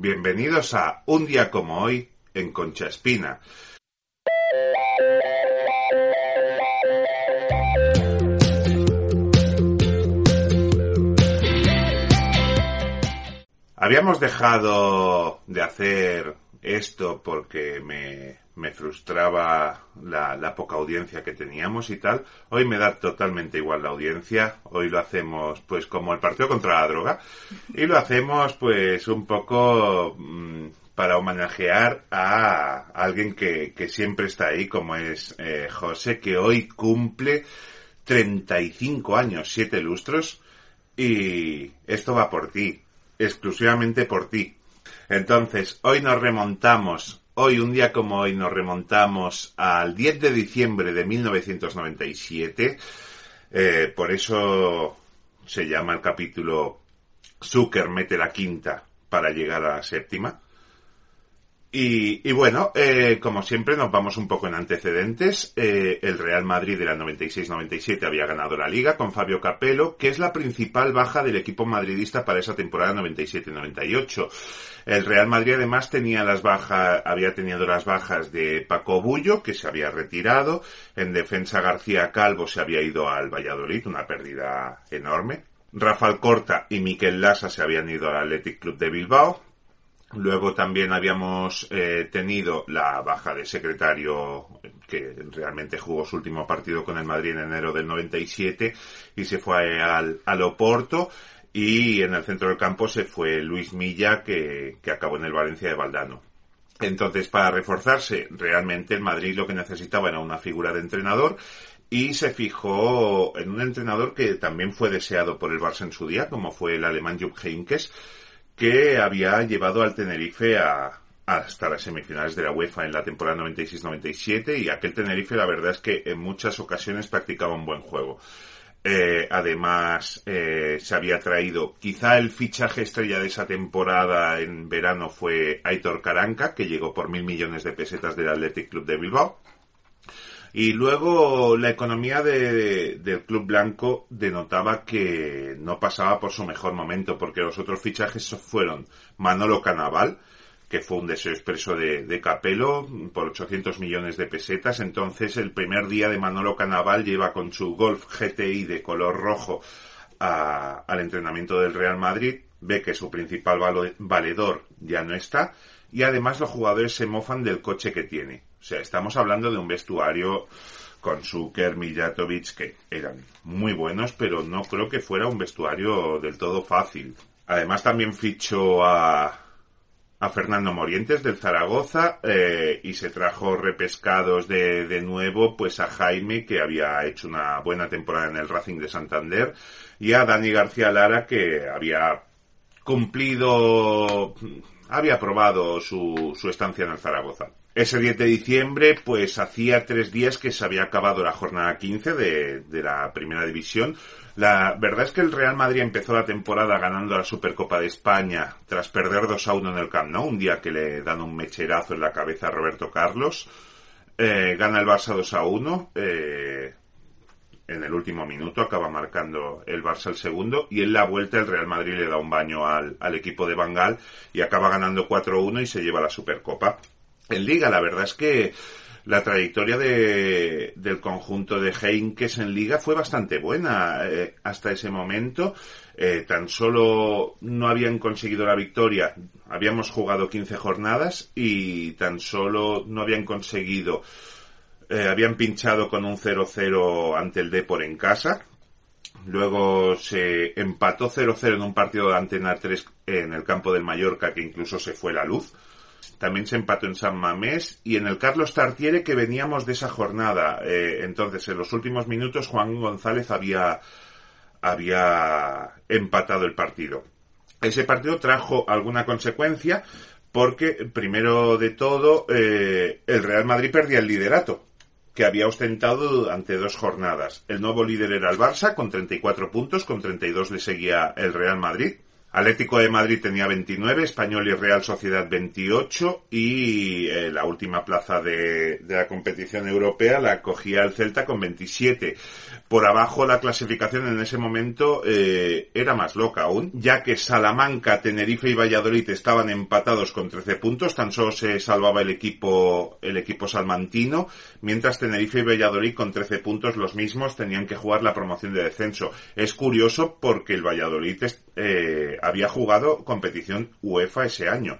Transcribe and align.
Bienvenidos 0.00 0.74
a 0.74 1.02
Un 1.06 1.26
día 1.26 1.50
como 1.50 1.82
hoy 1.82 2.08
en 2.32 2.52
Concha 2.52 2.86
Espina. 2.86 3.40
Habíamos 13.74 14.20
dejado 14.20 15.40
de 15.48 15.62
hacer 15.62 16.36
esto 16.62 17.20
porque 17.20 17.80
me, 17.80 18.38
me 18.58 18.72
frustraba 18.72 19.84
la, 20.02 20.36
la, 20.36 20.54
poca 20.54 20.76
audiencia 20.76 21.22
que 21.22 21.32
teníamos 21.32 21.90
y 21.90 21.96
tal. 21.96 22.24
Hoy 22.48 22.66
me 22.66 22.76
da 22.76 22.98
totalmente 22.98 23.58
igual 23.58 23.82
la 23.82 23.90
audiencia. 23.90 24.56
Hoy 24.64 24.88
lo 24.88 24.98
hacemos 24.98 25.60
pues 25.60 25.86
como 25.86 26.12
el 26.12 26.18
partido 26.18 26.48
contra 26.48 26.80
la 26.80 26.88
droga. 26.88 27.20
Y 27.72 27.86
lo 27.86 27.96
hacemos 27.96 28.54
pues 28.54 29.06
un 29.06 29.26
poco 29.26 30.16
mmm, 30.18 30.66
para 30.94 31.18
homenajear 31.18 32.06
a 32.10 32.90
alguien 32.92 33.34
que, 33.34 33.72
que, 33.72 33.88
siempre 33.88 34.26
está 34.26 34.48
ahí, 34.48 34.66
como 34.66 34.96
es 34.96 35.34
eh, 35.38 35.68
José, 35.70 36.18
que 36.18 36.36
hoy 36.36 36.66
cumple 36.66 37.44
35 38.02 39.16
años, 39.16 39.52
7 39.52 39.80
lustros. 39.80 40.42
Y 40.96 41.70
esto 41.86 42.14
va 42.14 42.28
por 42.28 42.50
ti, 42.50 42.82
exclusivamente 43.20 44.04
por 44.04 44.28
ti. 44.28 44.56
Entonces, 45.08 45.78
hoy 45.82 46.02
nos 46.02 46.20
remontamos 46.20 47.22
Hoy, 47.40 47.60
un 47.60 47.72
día 47.72 47.92
como 47.92 48.18
hoy, 48.18 48.34
nos 48.34 48.52
remontamos 48.52 49.54
al 49.56 49.94
10 49.94 50.20
de 50.22 50.32
diciembre 50.32 50.92
de 50.92 51.04
1997. 51.04 52.76
Eh, 53.52 53.92
por 53.94 54.10
eso 54.10 54.96
se 55.46 55.68
llama 55.68 55.92
el 55.92 56.00
capítulo 56.00 56.80
Zucker 57.40 57.90
mete 57.90 58.18
la 58.18 58.32
quinta 58.32 58.82
para 59.08 59.30
llegar 59.30 59.62
a 59.62 59.76
la 59.76 59.82
séptima. 59.84 60.40
Y, 61.70 62.26
y 62.26 62.32
bueno, 62.32 62.72
eh, 62.74 63.18
como 63.20 63.42
siempre 63.42 63.76
nos 63.76 63.90
vamos 63.90 64.16
un 64.16 64.26
poco 64.26 64.46
en 64.46 64.54
antecedentes. 64.54 65.52
Eh, 65.54 65.98
el 66.02 66.16
Real 66.16 66.44
Madrid 66.44 66.78
de 66.78 66.86
la 66.86 66.96
96-97 66.96 68.06
había 68.06 68.26
ganado 68.26 68.56
la 68.56 68.68
liga 68.68 68.96
con 68.96 69.12
Fabio 69.12 69.38
Capello, 69.38 69.98
que 69.98 70.08
es 70.08 70.18
la 70.18 70.32
principal 70.32 70.94
baja 70.94 71.22
del 71.22 71.36
equipo 71.36 71.66
madridista 71.66 72.24
para 72.24 72.38
esa 72.38 72.56
temporada 72.56 72.94
97-98. 72.94 74.30
El 74.86 75.04
Real 75.04 75.26
Madrid 75.26 75.56
además 75.56 75.90
tenía 75.90 76.24
las 76.24 76.40
bajas, 76.40 77.02
había 77.04 77.34
tenido 77.34 77.66
las 77.66 77.84
bajas 77.84 78.32
de 78.32 78.62
Paco 78.62 79.02
Bullo, 79.02 79.42
que 79.42 79.52
se 79.52 79.68
había 79.68 79.90
retirado. 79.90 80.62
En 80.96 81.12
defensa 81.12 81.60
García 81.60 82.12
Calvo 82.12 82.46
se 82.46 82.62
había 82.62 82.80
ido 82.80 83.10
al 83.10 83.28
Valladolid, 83.28 83.86
una 83.86 84.06
pérdida 84.06 84.84
enorme. 84.90 85.44
Rafael 85.74 86.18
Corta 86.18 86.66
y 86.70 86.80
Miquel 86.80 87.20
Lassa 87.20 87.50
se 87.50 87.60
habían 87.62 87.90
ido 87.90 88.08
al 88.08 88.16
Athletic 88.16 88.58
Club 88.58 88.78
de 88.78 88.88
Bilbao. 88.88 89.47
Luego 90.14 90.54
también 90.54 90.92
habíamos 90.92 91.66
eh, 91.70 92.08
tenido 92.10 92.64
la 92.68 93.02
baja 93.02 93.34
de 93.34 93.44
secretario 93.44 94.46
que 94.86 95.14
realmente 95.30 95.76
jugó 95.76 96.06
su 96.06 96.16
último 96.16 96.46
partido 96.46 96.82
con 96.82 96.96
el 96.96 97.04
Madrid 97.04 97.32
en 97.32 97.40
enero 97.40 97.72
del 97.72 97.86
97 97.86 98.72
y 99.16 99.24
se 99.24 99.38
fue 99.38 99.82
al, 99.82 100.20
al 100.24 100.42
Oporto 100.42 101.10
y 101.52 102.00
en 102.00 102.14
el 102.14 102.24
centro 102.24 102.48
del 102.48 102.56
campo 102.56 102.88
se 102.88 103.04
fue 103.04 103.42
Luis 103.42 103.74
Milla 103.74 104.22
que, 104.22 104.78
que 104.80 104.90
acabó 104.90 105.16
en 105.16 105.24
el 105.24 105.32
Valencia 105.32 105.68
de 105.68 105.74
Valdano. 105.74 106.22
Entonces, 106.80 107.28
para 107.28 107.50
reforzarse, 107.50 108.28
realmente 108.30 108.94
el 108.94 109.00
Madrid 109.00 109.36
lo 109.36 109.46
que 109.46 109.54
necesitaba 109.54 110.08
era 110.08 110.20
una 110.20 110.38
figura 110.38 110.72
de 110.72 110.80
entrenador 110.80 111.36
y 111.90 112.14
se 112.14 112.30
fijó 112.30 113.36
en 113.38 113.50
un 113.50 113.60
entrenador 113.60 114.14
que 114.14 114.34
también 114.34 114.72
fue 114.72 114.90
deseado 114.90 115.38
por 115.38 115.52
el 115.52 115.58
Barça 115.58 115.82
en 115.82 115.92
su 115.92 116.06
día, 116.06 116.28
como 116.28 116.50
fue 116.50 116.76
el 116.76 116.84
alemán 116.84 117.18
Jupp 117.18 117.36
Heynckes, 117.42 117.92
que 118.58 118.98
había 118.98 119.40
llevado 119.42 119.82
al 119.82 119.94
Tenerife 119.94 120.58
a, 120.58 121.00
hasta 121.26 121.68
las 121.68 121.82
semifinales 121.82 122.34
de 122.34 122.42
la 122.42 122.52
UEFA 122.52 122.86
en 122.86 122.92
la 122.92 123.04
temporada 123.04 123.42
96-97 123.44 124.58
y 124.58 124.68
aquel 124.68 124.94
Tenerife 124.94 125.36
la 125.36 125.46
verdad 125.46 125.72
es 125.72 125.78
que 125.78 126.02
en 126.06 126.18
muchas 126.18 126.58
ocasiones 126.58 127.06
practicaba 127.06 127.54
un 127.54 127.66
buen 127.66 127.82
juego. 127.82 128.18
Eh, 128.82 129.28
además, 129.30 130.22
eh, 130.24 130.78
se 130.80 130.94
había 130.94 131.18
traído, 131.20 131.74
quizá 131.78 132.16
el 132.18 132.30
fichaje 132.30 132.82
estrella 132.82 133.18
de 133.18 133.26
esa 133.26 133.46
temporada 133.46 134.40
en 134.40 134.68
verano 134.68 135.10
fue 135.10 135.60
Aitor 135.64 136.00
Caranca, 136.00 136.54
que 136.54 136.66
llegó 136.66 136.94
por 136.94 137.10
mil 137.10 137.24
millones 137.24 137.64
de 137.64 137.72
pesetas 137.72 138.16
del 138.16 138.28
Athletic 138.28 138.70
Club 138.70 138.86
de 138.86 138.96
Bilbao. 138.96 139.40
Y 140.52 140.72
luego 140.72 141.56
la 141.56 141.70
economía 141.70 142.22
de, 142.22 142.96
del 142.96 143.24
Club 143.24 143.46
Blanco 143.46 144.06
denotaba 144.10 144.84
que 144.84 145.56
no 145.58 145.78
pasaba 145.78 146.18
por 146.18 146.32
su 146.32 146.44
mejor 146.44 146.72
momento, 146.72 147.18
porque 147.18 147.42
los 147.42 147.58
otros 147.58 147.80
fichajes 147.80 148.28
fueron 148.30 148.86
Manolo 149.18 149.60
Canaval, 149.60 150.18
que 150.68 150.80
fue 150.80 150.98
un 150.98 151.06
deseo 151.06 151.32
expreso 151.32 151.76
de, 151.76 152.04
de 152.04 152.20
Capello 152.20 152.86
por 153.12 153.28
800 153.28 153.78
millones 153.78 154.16
de 154.16 154.26
pesetas. 154.26 154.80
Entonces, 154.80 155.36
el 155.36 155.52
primer 155.52 155.88
día 155.88 156.08
de 156.08 156.18
Manolo 156.18 156.56
Canaval 156.56 157.04
lleva 157.04 157.32
con 157.32 157.52
su 157.52 157.74
Golf 157.76 158.06
GTI 158.18 158.64
de 158.64 158.82
color 158.82 159.16
rojo 159.16 159.60
a, 160.20 160.84
al 160.86 161.00
entrenamiento 161.00 161.60
del 161.60 161.74
Real 161.74 161.96
Madrid, 161.96 162.40
ve 162.60 162.82
que 162.82 162.94
su 162.94 163.10
principal 163.10 163.60
valedor 163.98 164.64
ya 164.80 165.04
no 165.04 165.14
está 165.14 165.54
y 165.92 166.02
además 166.02 166.40
los 166.40 166.50
jugadores 166.50 166.94
se 166.94 167.06
mofan 167.06 167.44
del 167.44 167.60
coche 167.60 167.92
que 167.92 168.02
tiene. 168.02 168.47
O 168.60 168.64
sea, 168.64 168.80
estamos 168.80 169.16
hablando 169.16 169.50
de 169.50 169.58
un 169.58 169.68
vestuario 169.68 170.46
con 171.00 171.22
Zucker, 171.22 171.76
Mijatovic, 171.76 172.54
que 172.54 172.76
eran 172.90 173.24
muy 173.44 173.72
buenos, 173.72 174.12
pero 174.12 174.42
no 174.42 174.62
creo 174.62 174.88
que 174.88 175.00
fuera 175.00 175.28
un 175.28 175.38
vestuario 175.38 176.18
del 176.18 176.38
todo 176.38 176.62
fácil. 176.62 177.14
Además 177.46 177.82
también 177.82 178.12
fichó 178.12 178.84
a, 178.84 179.48
a 180.20 180.28
Fernando 180.30 180.72
Morientes 180.72 181.22
del 181.22 181.36
Zaragoza 181.36 182.18
eh, 182.22 182.80
y 182.82 182.94
se 182.94 183.10
trajo 183.10 183.56
repescados 183.56 184.48
de, 184.48 184.86
de 184.86 185.00
nuevo 185.00 185.56
pues 185.56 185.78
a 185.80 185.86
Jaime 185.86 186.44
que 186.44 186.60
había 186.60 187.04
hecho 187.06 187.28
una 187.28 187.60
buena 187.60 187.88
temporada 187.88 188.28
en 188.30 188.36
el 188.36 188.48
Racing 188.48 188.78
de 188.78 188.88
Santander 188.88 189.54
y 190.00 190.12
a 190.12 190.24
Dani 190.24 190.50
García 190.50 190.90
Lara 190.90 191.26
que 191.26 191.68
había 191.68 192.22
cumplido 192.82 194.34
había 194.88 195.20
probado 195.20 195.80
su, 195.80 196.34
su 196.36 196.48
estancia 196.48 196.84
en 196.84 196.92
el 196.92 196.98
Zaragoza. 196.98 197.50
Ese 197.78 198.00
10 198.00 198.18
de 198.18 198.24
diciembre, 198.24 198.96
pues 199.04 199.38
hacía 199.38 199.86
tres 199.86 200.10
días 200.10 200.36
que 200.36 200.50
se 200.50 200.64
había 200.64 200.82
acabado 200.82 201.22
la 201.22 201.30
jornada 201.30 201.78
15 201.78 202.12
de, 202.14 202.60
de, 202.62 202.82
la 202.82 203.12
primera 203.12 203.46
división. 203.46 203.94
La 204.34 204.74
verdad 204.74 205.04
es 205.04 205.12
que 205.12 205.20
el 205.20 205.30
Real 205.30 205.54
Madrid 205.54 205.82
empezó 205.82 206.12
la 206.12 206.24
temporada 206.24 206.76
ganando 206.80 207.16
la 207.16 207.22
Supercopa 207.22 207.78
de 207.78 207.86
España 207.86 208.56
tras 208.66 208.88
perder 208.88 209.28
2 209.28 209.46
a 209.46 209.52
1 209.52 209.70
en 209.70 209.78
el 209.78 209.88
Camp 209.88 210.10
Nou, 210.10 210.26
un 210.26 210.40
día 210.40 210.60
que 210.60 210.72
le 210.72 211.02
dan 211.02 211.20
un 211.20 211.36
mecherazo 211.36 211.94
en 211.94 212.00
la 212.00 212.10
cabeza 212.10 212.48
a 212.48 212.50
Roberto 212.50 212.90
Carlos. 212.90 213.48
Eh, 214.18 214.56
gana 214.58 214.80
el 214.80 214.86
Barça 214.86 215.14
2 215.14 215.34
a 215.34 215.44
1. 215.44 215.92
Eh, 215.94 216.74
en 217.68 217.84
el 217.84 217.94
último 217.94 218.26
minuto 218.26 218.60
acaba 218.60 218.90
marcando 218.90 219.62
el 219.68 219.84
Barça 219.84 220.08
el 220.08 220.16
segundo 220.16 220.66
y 220.68 220.82
en 220.82 220.92
la 220.92 221.04
vuelta 221.04 221.38
el 221.38 221.46
Real 221.46 221.68
Madrid 221.68 221.94
le 221.94 222.08
da 222.08 222.16
un 222.16 222.28
baño 222.28 222.66
al, 222.66 222.96
al 222.98 223.14
equipo 223.14 223.46
de 223.46 223.54
Bangal 223.54 223.98
y 224.32 224.40
acaba 224.40 224.68
ganando 224.68 225.08
4-1 225.08 225.62
y 225.62 225.66
se 225.68 225.80
lleva 225.80 226.00
la 226.00 226.10
Supercopa. 226.10 226.80
En 227.28 227.44
Liga, 227.44 227.70
la 227.70 227.80
verdad 227.80 228.04
es 228.04 228.14
que 228.14 228.54
la 229.04 229.22
trayectoria 229.22 229.78
de, 229.78 230.72
del 230.76 231.00
conjunto 231.00 231.60
de 231.60 231.72
Heinkes 231.72 232.38
en 232.38 232.54
Liga 232.54 232.78
fue 232.78 232.94
bastante 232.94 233.38
buena 233.38 234.00
eh, 234.04 234.34
hasta 234.44 234.70
ese 234.70 234.90
momento. 234.90 235.54
Eh, 235.96 236.24
tan 236.28 236.48
solo 236.48 237.36
no 237.40 237.68
habían 237.68 237.98
conseguido 237.98 238.46
la 238.46 238.54
victoria, 238.54 239.14
habíamos 239.48 239.90
jugado 239.90 240.28
15 240.28 240.56
jornadas 240.56 241.32
y 241.34 241.92
tan 241.92 242.20
solo 242.20 242.84
no 242.86 243.00
habían 243.00 243.24
conseguido 243.24 244.02
eh, 244.90 245.06
habían 245.06 245.36
pinchado 245.36 245.90
con 245.90 246.04
un 246.04 246.16
0-0 246.16 247.18
ante 247.18 247.40
el 247.40 247.50
Depor 247.50 247.82
en 247.82 247.96
casa. 247.96 248.44
Luego 249.26 249.96
se 249.96 250.58
empató 250.58 251.10
0-0 251.10 251.54
en 251.54 251.62
un 251.62 251.74
partido 251.74 252.08
de 252.08 252.16
Antena 252.16 252.54
3 252.54 252.86
en 253.06 253.34
el 253.34 253.44
campo 253.44 253.72
del 253.72 253.84
Mallorca 253.84 254.32
que 254.32 254.40
incluso 254.40 254.78
se 254.78 254.92
fue 254.92 255.12
la 255.12 255.24
luz. 255.24 255.52
También 256.18 256.46
se 256.46 256.56
empató 256.56 256.86
en 256.86 256.94
San 256.94 257.16
Mamés 257.16 257.80
y 257.84 257.96
en 257.96 258.06
el 258.06 258.18
Carlos 258.18 258.52
Tartiere 258.52 259.02
que 259.02 259.14
veníamos 259.14 259.66
de 259.66 259.72
esa 259.72 259.88
jornada. 259.88 260.60
Eh, 260.64 261.00
entonces, 261.02 261.46
en 261.48 261.58
los 261.58 261.72
últimos 261.72 262.08
minutos 262.08 262.48
Juan 262.48 262.80
González 262.80 263.30
había, 263.30 263.80
había 264.60 265.70
empatado 265.88 266.44
el 266.44 266.54
partido. 266.54 267.04
Ese 267.60 267.84
partido 267.84 268.18
trajo 268.18 268.64
alguna 268.68 269.04
consecuencia 269.04 269.84
porque, 270.32 270.88
primero 270.92 271.56
de 271.56 271.70
todo, 271.70 272.26
eh, 272.28 273.00
el 273.06 273.22
Real 273.22 273.44
Madrid 273.44 273.70
perdía 273.70 273.98
el 273.98 274.06
liderato 274.06 274.64
que 275.14 275.24
había 275.24 275.48
ostentado 275.48 276.08
durante 276.08 276.56
dos 276.56 276.76
jornadas. 276.76 277.44
El 277.48 277.60
nuevo 277.60 277.82
líder 277.82 278.12
era 278.12 278.30
el 278.30 278.38
Barça 278.38 278.76
con 278.76 278.88
34 278.88 279.50
puntos, 279.50 279.84
con 279.84 280.00
32 280.00 280.52
le 280.52 280.60
seguía 280.60 281.12
el 281.16 281.32
Real 281.32 281.58
Madrid. 281.58 281.96
Atlético 282.30 282.78
de 282.78 282.90
Madrid 282.90 283.20
tenía 283.22 283.46
29, 283.46 284.04
Español 284.04 284.46
y 284.48 284.52
Real 284.52 284.84
Sociedad 284.84 285.26
28 285.30 286.26
y 286.30 287.06
eh, 287.06 287.30
la 287.30 287.44
última 287.44 287.86
plaza 287.86 288.20
de, 288.20 288.82
la 288.86 289.06
competición 289.06 289.66
europea 289.66 290.20
la 290.20 290.42
cogía 290.42 290.82
el 290.82 290.92
Celta 290.92 291.24
con 291.24 291.40
27. 291.40 292.16
Por 292.68 292.84
abajo 292.84 293.24
la 293.24 293.40
clasificación 293.40 294.08
en 294.08 294.20
ese 294.20 294.36
momento 294.36 295.00
eh, 295.06 295.70
era 295.72 295.94
más 295.94 296.16
loca 296.16 296.42
aún, 296.42 296.70
ya 296.74 297.02
que 297.02 297.16
Salamanca, 297.16 298.02
Tenerife 298.02 298.50
y 298.50 298.54
Valladolid 298.54 299.08
estaban 299.08 299.48
empatados 299.48 300.12
con 300.12 300.28
13 300.28 300.56
puntos, 300.56 300.94
tan 300.94 301.12
solo 301.12 301.32
se 301.32 301.58
salvaba 301.60 302.02
el 302.02 302.10
equipo, 302.10 302.98
el 303.00 303.16
equipo 303.16 303.48
salmantino, 303.48 304.28
mientras 304.60 304.98
Tenerife 304.98 305.38
y 305.38 305.44
Valladolid 305.44 305.94
con 305.94 306.12
13 306.12 306.40
puntos 306.40 306.76
los 306.76 306.94
mismos 306.94 307.36
tenían 307.36 307.66
que 307.66 307.76
jugar 307.76 308.02
la 308.02 308.12
promoción 308.12 308.52
de 308.52 308.64
descenso. 308.64 309.12
Es 309.34 309.54
curioso 309.54 310.18
porque 310.20 310.52
el 310.52 310.62
Valladolid 310.62 311.24
eh, 311.56 312.17
había 312.22 312.48
jugado 312.48 313.04
competición 313.04 313.70
UEFA 313.82 314.26
ese 314.26 314.48
año. 314.48 314.78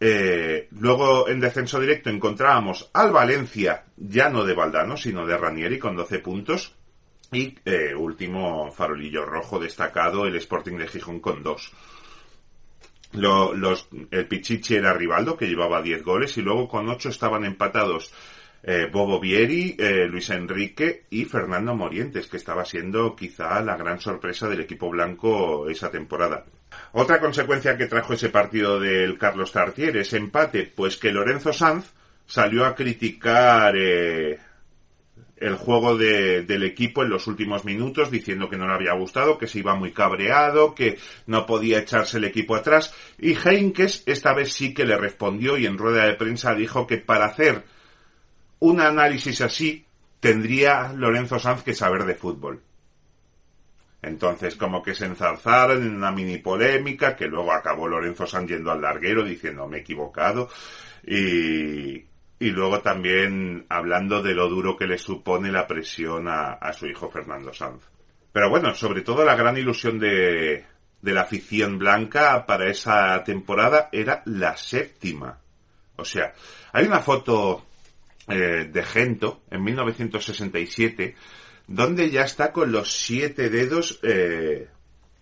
Eh, 0.00 0.66
luego 0.72 1.28
en 1.28 1.38
descenso 1.38 1.78
directo 1.78 2.10
encontrábamos 2.10 2.90
al 2.92 3.12
Valencia, 3.12 3.84
ya 3.96 4.28
no 4.28 4.44
de 4.44 4.54
Valdano, 4.54 4.96
sino 4.96 5.24
de 5.26 5.36
Ranieri 5.36 5.78
con 5.78 5.94
12 5.94 6.18
puntos. 6.18 6.74
Y 7.30 7.56
eh, 7.64 7.94
último 7.94 8.70
farolillo 8.72 9.24
rojo 9.24 9.58
destacado, 9.58 10.26
el 10.26 10.36
Sporting 10.36 10.76
de 10.76 10.88
Gijón 10.88 11.20
con 11.20 11.42
dos. 11.42 11.72
Lo, 13.12 13.54
los, 13.54 13.88
el 14.10 14.26
Pichichi 14.26 14.74
era 14.74 14.92
Rivaldo, 14.92 15.36
que 15.36 15.46
llevaba 15.46 15.80
10 15.80 16.02
goles, 16.02 16.36
y 16.36 16.42
luego 16.42 16.68
con 16.68 16.88
8 16.88 17.08
estaban 17.08 17.44
empatados 17.44 18.12
eh, 18.62 18.88
Bobo 18.90 19.18
Vieri, 19.18 19.76
eh, 19.78 20.06
Luis 20.08 20.30
Enrique 20.30 21.04
y 21.10 21.24
Fernando 21.24 21.74
Morientes, 21.74 22.28
que 22.28 22.36
estaba 22.36 22.64
siendo 22.64 23.16
quizá 23.16 23.60
la 23.60 23.76
gran 23.76 24.00
sorpresa 24.00 24.48
del 24.48 24.60
equipo 24.60 24.90
blanco 24.90 25.68
esa 25.68 25.90
temporada. 25.90 26.44
Otra 26.92 27.20
consecuencia 27.20 27.76
que 27.76 27.86
trajo 27.86 28.14
ese 28.14 28.28
partido 28.28 28.78
del 28.78 29.18
Carlos 29.18 29.52
Tartier, 29.52 29.96
ese 29.96 30.16
empate, 30.16 30.70
pues 30.74 30.96
que 30.96 31.12
Lorenzo 31.12 31.52
Sanz 31.52 31.92
salió 32.26 32.64
a 32.64 32.74
criticar 32.74 33.74
eh, 33.76 34.38
el 35.36 35.56
juego 35.56 35.98
de, 35.98 36.42
del 36.42 36.62
equipo 36.62 37.02
en 37.02 37.10
los 37.10 37.26
últimos 37.26 37.64
minutos 37.64 38.10
diciendo 38.10 38.48
que 38.48 38.56
no 38.56 38.66
le 38.68 38.74
había 38.74 38.94
gustado, 38.94 39.38
que 39.38 39.48
se 39.48 39.58
iba 39.58 39.74
muy 39.74 39.92
cabreado, 39.92 40.74
que 40.74 40.98
no 41.26 41.46
podía 41.46 41.80
echarse 41.80 42.18
el 42.18 42.24
equipo 42.24 42.54
atrás 42.54 42.94
y 43.18 43.34
Heinkes 43.34 44.04
esta 44.06 44.34
vez 44.34 44.52
sí 44.52 44.72
que 44.72 44.84
le 44.84 44.96
respondió 44.96 45.58
y 45.58 45.66
en 45.66 45.78
rueda 45.78 46.06
de 46.06 46.14
prensa 46.14 46.54
dijo 46.54 46.86
que 46.86 46.98
para 46.98 47.26
hacer 47.26 47.64
un 48.62 48.80
análisis 48.80 49.40
así 49.40 49.84
tendría 50.20 50.92
Lorenzo 50.92 51.40
Sanz 51.40 51.64
que 51.64 51.74
saber 51.74 52.04
de 52.04 52.14
fútbol. 52.14 52.62
Entonces, 54.00 54.54
como 54.54 54.84
que 54.84 54.94
se 54.94 55.06
enzarzaron 55.06 55.82
en 55.82 55.96
una 55.96 56.12
mini 56.12 56.38
polémica, 56.38 57.16
que 57.16 57.26
luego 57.26 57.52
acabó 57.52 57.88
Lorenzo 57.88 58.24
Sanz 58.24 58.48
yendo 58.48 58.70
al 58.70 58.80
larguero 58.80 59.24
diciendo 59.24 59.66
me 59.66 59.78
he 59.78 59.80
equivocado. 59.80 60.48
Y, 61.04 62.04
luego 62.38 62.80
también 62.82 63.66
hablando 63.68 64.22
de 64.22 64.34
lo 64.34 64.48
duro 64.48 64.76
que 64.76 64.86
le 64.86 64.98
supone 64.98 65.50
la 65.50 65.66
presión 65.66 66.28
a, 66.28 66.52
a 66.52 66.72
su 66.72 66.86
hijo 66.86 67.10
Fernando 67.10 67.52
Sanz. 67.52 67.82
Pero 68.32 68.48
bueno, 68.48 68.74
sobre 68.76 69.02
todo 69.02 69.24
la 69.24 69.34
gran 69.34 69.56
ilusión 69.56 69.98
de, 69.98 70.64
de 71.00 71.12
la 71.12 71.22
afición 71.22 71.78
blanca 71.78 72.46
para 72.46 72.68
esa 72.68 73.24
temporada 73.24 73.88
era 73.90 74.22
la 74.26 74.56
séptima. 74.56 75.38
O 75.96 76.04
sea, 76.04 76.32
hay 76.72 76.86
una 76.86 77.00
foto 77.00 77.64
eh, 78.32 78.68
de 78.70 78.82
Gento 78.82 79.42
en 79.50 79.62
1967 79.62 81.14
donde 81.66 82.10
ya 82.10 82.22
está 82.22 82.52
con 82.52 82.72
los 82.72 82.92
siete 82.92 83.48
dedos 83.48 83.98
eh, 84.02 84.68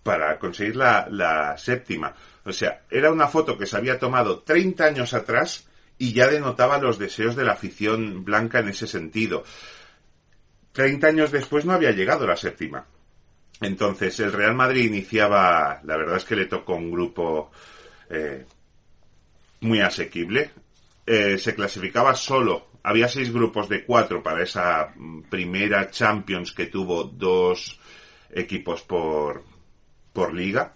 para 0.03 0.39
conseguir 0.39 0.77
la, 0.77 1.07
la 1.11 1.57
séptima. 1.59 2.15
O 2.45 2.53
sea, 2.53 2.83
era 2.91 3.13
una 3.13 3.29
foto 3.29 3.59
que 3.59 3.67
se 3.67 3.77
había 3.77 3.99
tomado 3.99 4.41
30 4.41 4.85
años 4.85 5.15
atrás 5.15 5.69
y 5.99 6.13
ya 6.13 6.29
denotaba 6.29 6.79
los 6.79 6.99
deseos 6.99 7.37
de 7.37 7.45
la 7.45 7.53
afición 7.53 8.25
blanca 8.25 8.61
en 8.61 8.69
ese 8.69 8.87
sentido. 8.87 9.45
Treinta 10.73 11.09
años 11.09 11.31
después 11.31 11.65
no 11.65 11.75
había 11.75 11.91
llegado 11.91 12.27
la 12.27 12.37
séptima. 12.37 12.87
Entonces 13.61 14.19
el 14.21 14.33
Real 14.33 14.55
Madrid 14.55 14.87
iniciaba, 14.87 15.81
la 15.85 15.97
verdad 15.97 16.17
es 16.17 16.25
que 16.25 16.37
le 16.37 16.47
tocó 16.47 16.77
un 16.77 16.91
grupo 16.91 17.51
eh, 18.09 18.47
muy 19.61 19.81
asequible. 19.81 20.51
Se 21.07 21.57
clasificaba 21.57 22.15
solo, 22.15 22.70
había 22.83 23.09
seis 23.09 23.33
grupos 23.33 23.69
de 23.69 23.85
cuatro 23.85 24.23
para 24.23 24.43
esa 24.43 24.95
primera 25.29 25.91
Champions 25.91 26.53
que 26.53 26.67
tuvo 26.67 27.05
dos 27.05 27.79
equipos 28.31 28.83
por, 28.83 29.45
por 30.13 30.35
liga 30.35 30.75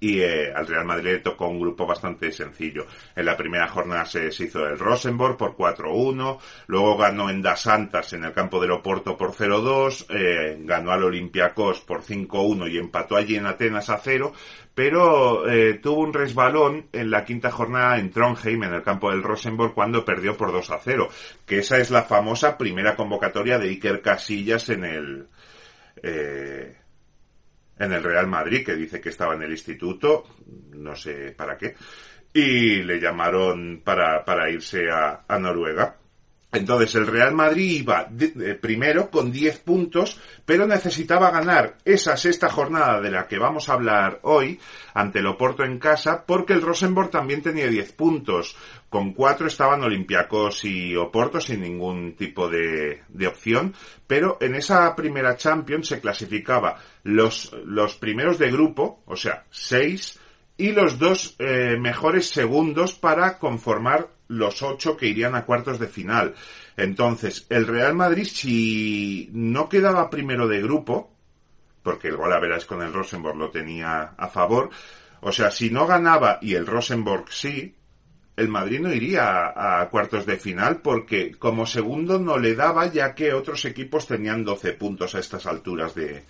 y 0.00 0.20
eh, 0.20 0.52
al 0.54 0.66
Real 0.66 0.84
Madrid 0.84 1.12
le 1.12 1.18
tocó 1.18 1.48
un 1.48 1.60
grupo 1.60 1.86
bastante 1.86 2.32
sencillo. 2.32 2.86
En 3.14 3.26
la 3.26 3.36
primera 3.36 3.68
jornada 3.68 4.04
se, 4.04 4.30
se 4.30 4.44
hizo 4.44 4.66
el 4.66 4.78
Rosenborg 4.78 5.36
por 5.36 5.56
4-1, 5.56 6.38
luego 6.66 6.96
ganó 6.96 7.30
en 7.30 7.42
Das 7.42 7.62
Santas 7.62 8.12
en 8.12 8.24
el 8.24 8.32
campo 8.32 8.60
del 8.60 8.72
Oporto 8.72 9.16
por 9.16 9.32
0-2, 9.32 10.06
eh, 10.10 10.58
ganó 10.60 10.92
al 10.92 11.04
Olympiacos 11.04 11.80
por 11.80 12.02
5-1 12.02 12.70
y 12.70 12.78
empató 12.78 13.16
allí 13.16 13.36
en 13.36 13.46
Atenas 13.46 13.90
a 13.90 13.98
0, 13.98 14.32
pero 14.74 15.48
eh, 15.48 15.80
tuvo 15.82 16.02
un 16.02 16.12
resbalón 16.12 16.88
en 16.92 17.10
la 17.10 17.24
quinta 17.24 17.50
jornada 17.50 17.98
en 17.98 18.10
Trondheim, 18.10 18.62
en 18.62 18.74
el 18.74 18.82
campo 18.82 19.10
del 19.10 19.22
Rosenborg, 19.22 19.72
cuando 19.72 20.04
perdió 20.04 20.36
por 20.36 20.52
2 20.52 20.70
0, 20.84 21.08
que 21.46 21.60
esa 21.60 21.78
es 21.78 21.90
la 21.90 22.02
famosa 22.02 22.58
primera 22.58 22.94
convocatoria 22.94 23.58
de 23.58 23.68
Iker 23.68 24.02
Casillas 24.02 24.68
en 24.68 24.84
el... 24.84 25.28
Eh, 26.02 26.76
en 27.78 27.92
el 27.92 28.02
Real 28.02 28.26
Madrid, 28.26 28.64
que 28.64 28.74
dice 28.74 29.00
que 29.00 29.10
estaba 29.10 29.34
en 29.34 29.42
el 29.42 29.50
instituto, 29.50 30.24
no 30.72 30.94
sé 30.96 31.32
para 31.32 31.56
qué, 31.56 31.74
y 32.32 32.82
le 32.82 33.00
llamaron 33.00 33.82
para, 33.84 34.24
para 34.24 34.50
irse 34.50 34.90
a, 34.90 35.24
a 35.26 35.38
Noruega. 35.38 35.96
Entonces 36.56 36.94
el 36.94 37.06
Real 37.06 37.34
Madrid 37.34 37.80
iba 37.80 38.06
de, 38.10 38.54
primero 38.54 39.10
con 39.10 39.30
10 39.30 39.58
puntos, 39.60 40.20
pero 40.44 40.66
necesitaba 40.66 41.30
ganar 41.30 41.76
esa 41.84 42.16
sexta 42.16 42.48
jornada 42.48 43.00
de 43.00 43.10
la 43.10 43.26
que 43.26 43.38
vamos 43.38 43.68
a 43.68 43.74
hablar 43.74 44.20
hoy 44.22 44.58
ante 44.94 45.18
el 45.18 45.26
Oporto 45.26 45.64
en 45.64 45.78
casa, 45.78 46.24
porque 46.26 46.52
el 46.52 46.62
Rosenborg 46.62 47.10
también 47.10 47.42
tenía 47.42 47.68
10 47.68 47.92
puntos. 47.92 48.56
Con 48.88 49.12
4 49.12 49.46
estaban 49.46 49.82
Olympiacos 49.82 50.64
y 50.64 50.96
Oporto 50.96 51.40
sin 51.40 51.60
ningún 51.60 52.14
tipo 52.14 52.48
de, 52.48 53.02
opción, 53.26 53.74
pero 54.06 54.38
en 54.40 54.54
esa 54.54 54.94
primera 54.94 55.36
Champions 55.36 55.88
se 55.88 56.00
clasificaba 56.00 56.78
los, 57.02 57.52
los 57.64 57.96
primeros 57.96 58.38
de 58.38 58.50
grupo, 58.50 59.02
o 59.06 59.16
sea, 59.16 59.44
6, 59.50 60.20
y 60.58 60.72
los 60.72 60.98
dos 60.98 61.36
eh, 61.38 61.76
mejores 61.78 62.30
segundos 62.30 62.94
para 62.94 63.38
conformar 63.38 64.08
los 64.28 64.62
ocho 64.62 64.96
que 64.96 65.06
irían 65.06 65.34
a 65.34 65.44
cuartos 65.44 65.78
de 65.78 65.88
final. 65.88 66.34
Entonces, 66.76 67.46
el 67.48 67.66
Real 67.66 67.94
Madrid, 67.94 68.26
si 68.26 69.30
no 69.32 69.68
quedaba 69.68 70.10
primero 70.10 70.48
de 70.48 70.62
grupo, 70.62 71.12
porque 71.82 72.08
el 72.08 72.16
gol 72.16 72.32
a 72.32 72.40
veras 72.40 72.64
con 72.64 72.82
el 72.82 72.92
Rosenborg 72.92 73.36
lo 73.36 73.50
tenía 73.50 74.14
a 74.16 74.28
favor, 74.28 74.70
o 75.20 75.32
sea, 75.32 75.50
si 75.50 75.70
no 75.70 75.86
ganaba 75.86 76.38
y 76.42 76.54
el 76.54 76.66
Rosenborg 76.66 77.32
sí, 77.32 77.74
el 78.36 78.48
Madrid 78.48 78.80
no 78.80 78.92
iría 78.92 79.80
a, 79.80 79.88
cuartos 79.88 80.26
de 80.26 80.36
final 80.36 80.82
porque 80.82 81.32
como 81.32 81.64
segundo 81.64 82.18
no 82.18 82.38
le 82.38 82.54
daba 82.54 82.86
ya 82.86 83.14
que 83.14 83.32
otros 83.32 83.64
equipos 83.64 84.06
tenían 84.06 84.44
12 84.44 84.72
puntos 84.74 85.14
a 85.14 85.20
estas 85.20 85.46
alturas 85.46 85.94
de, 85.94 86.24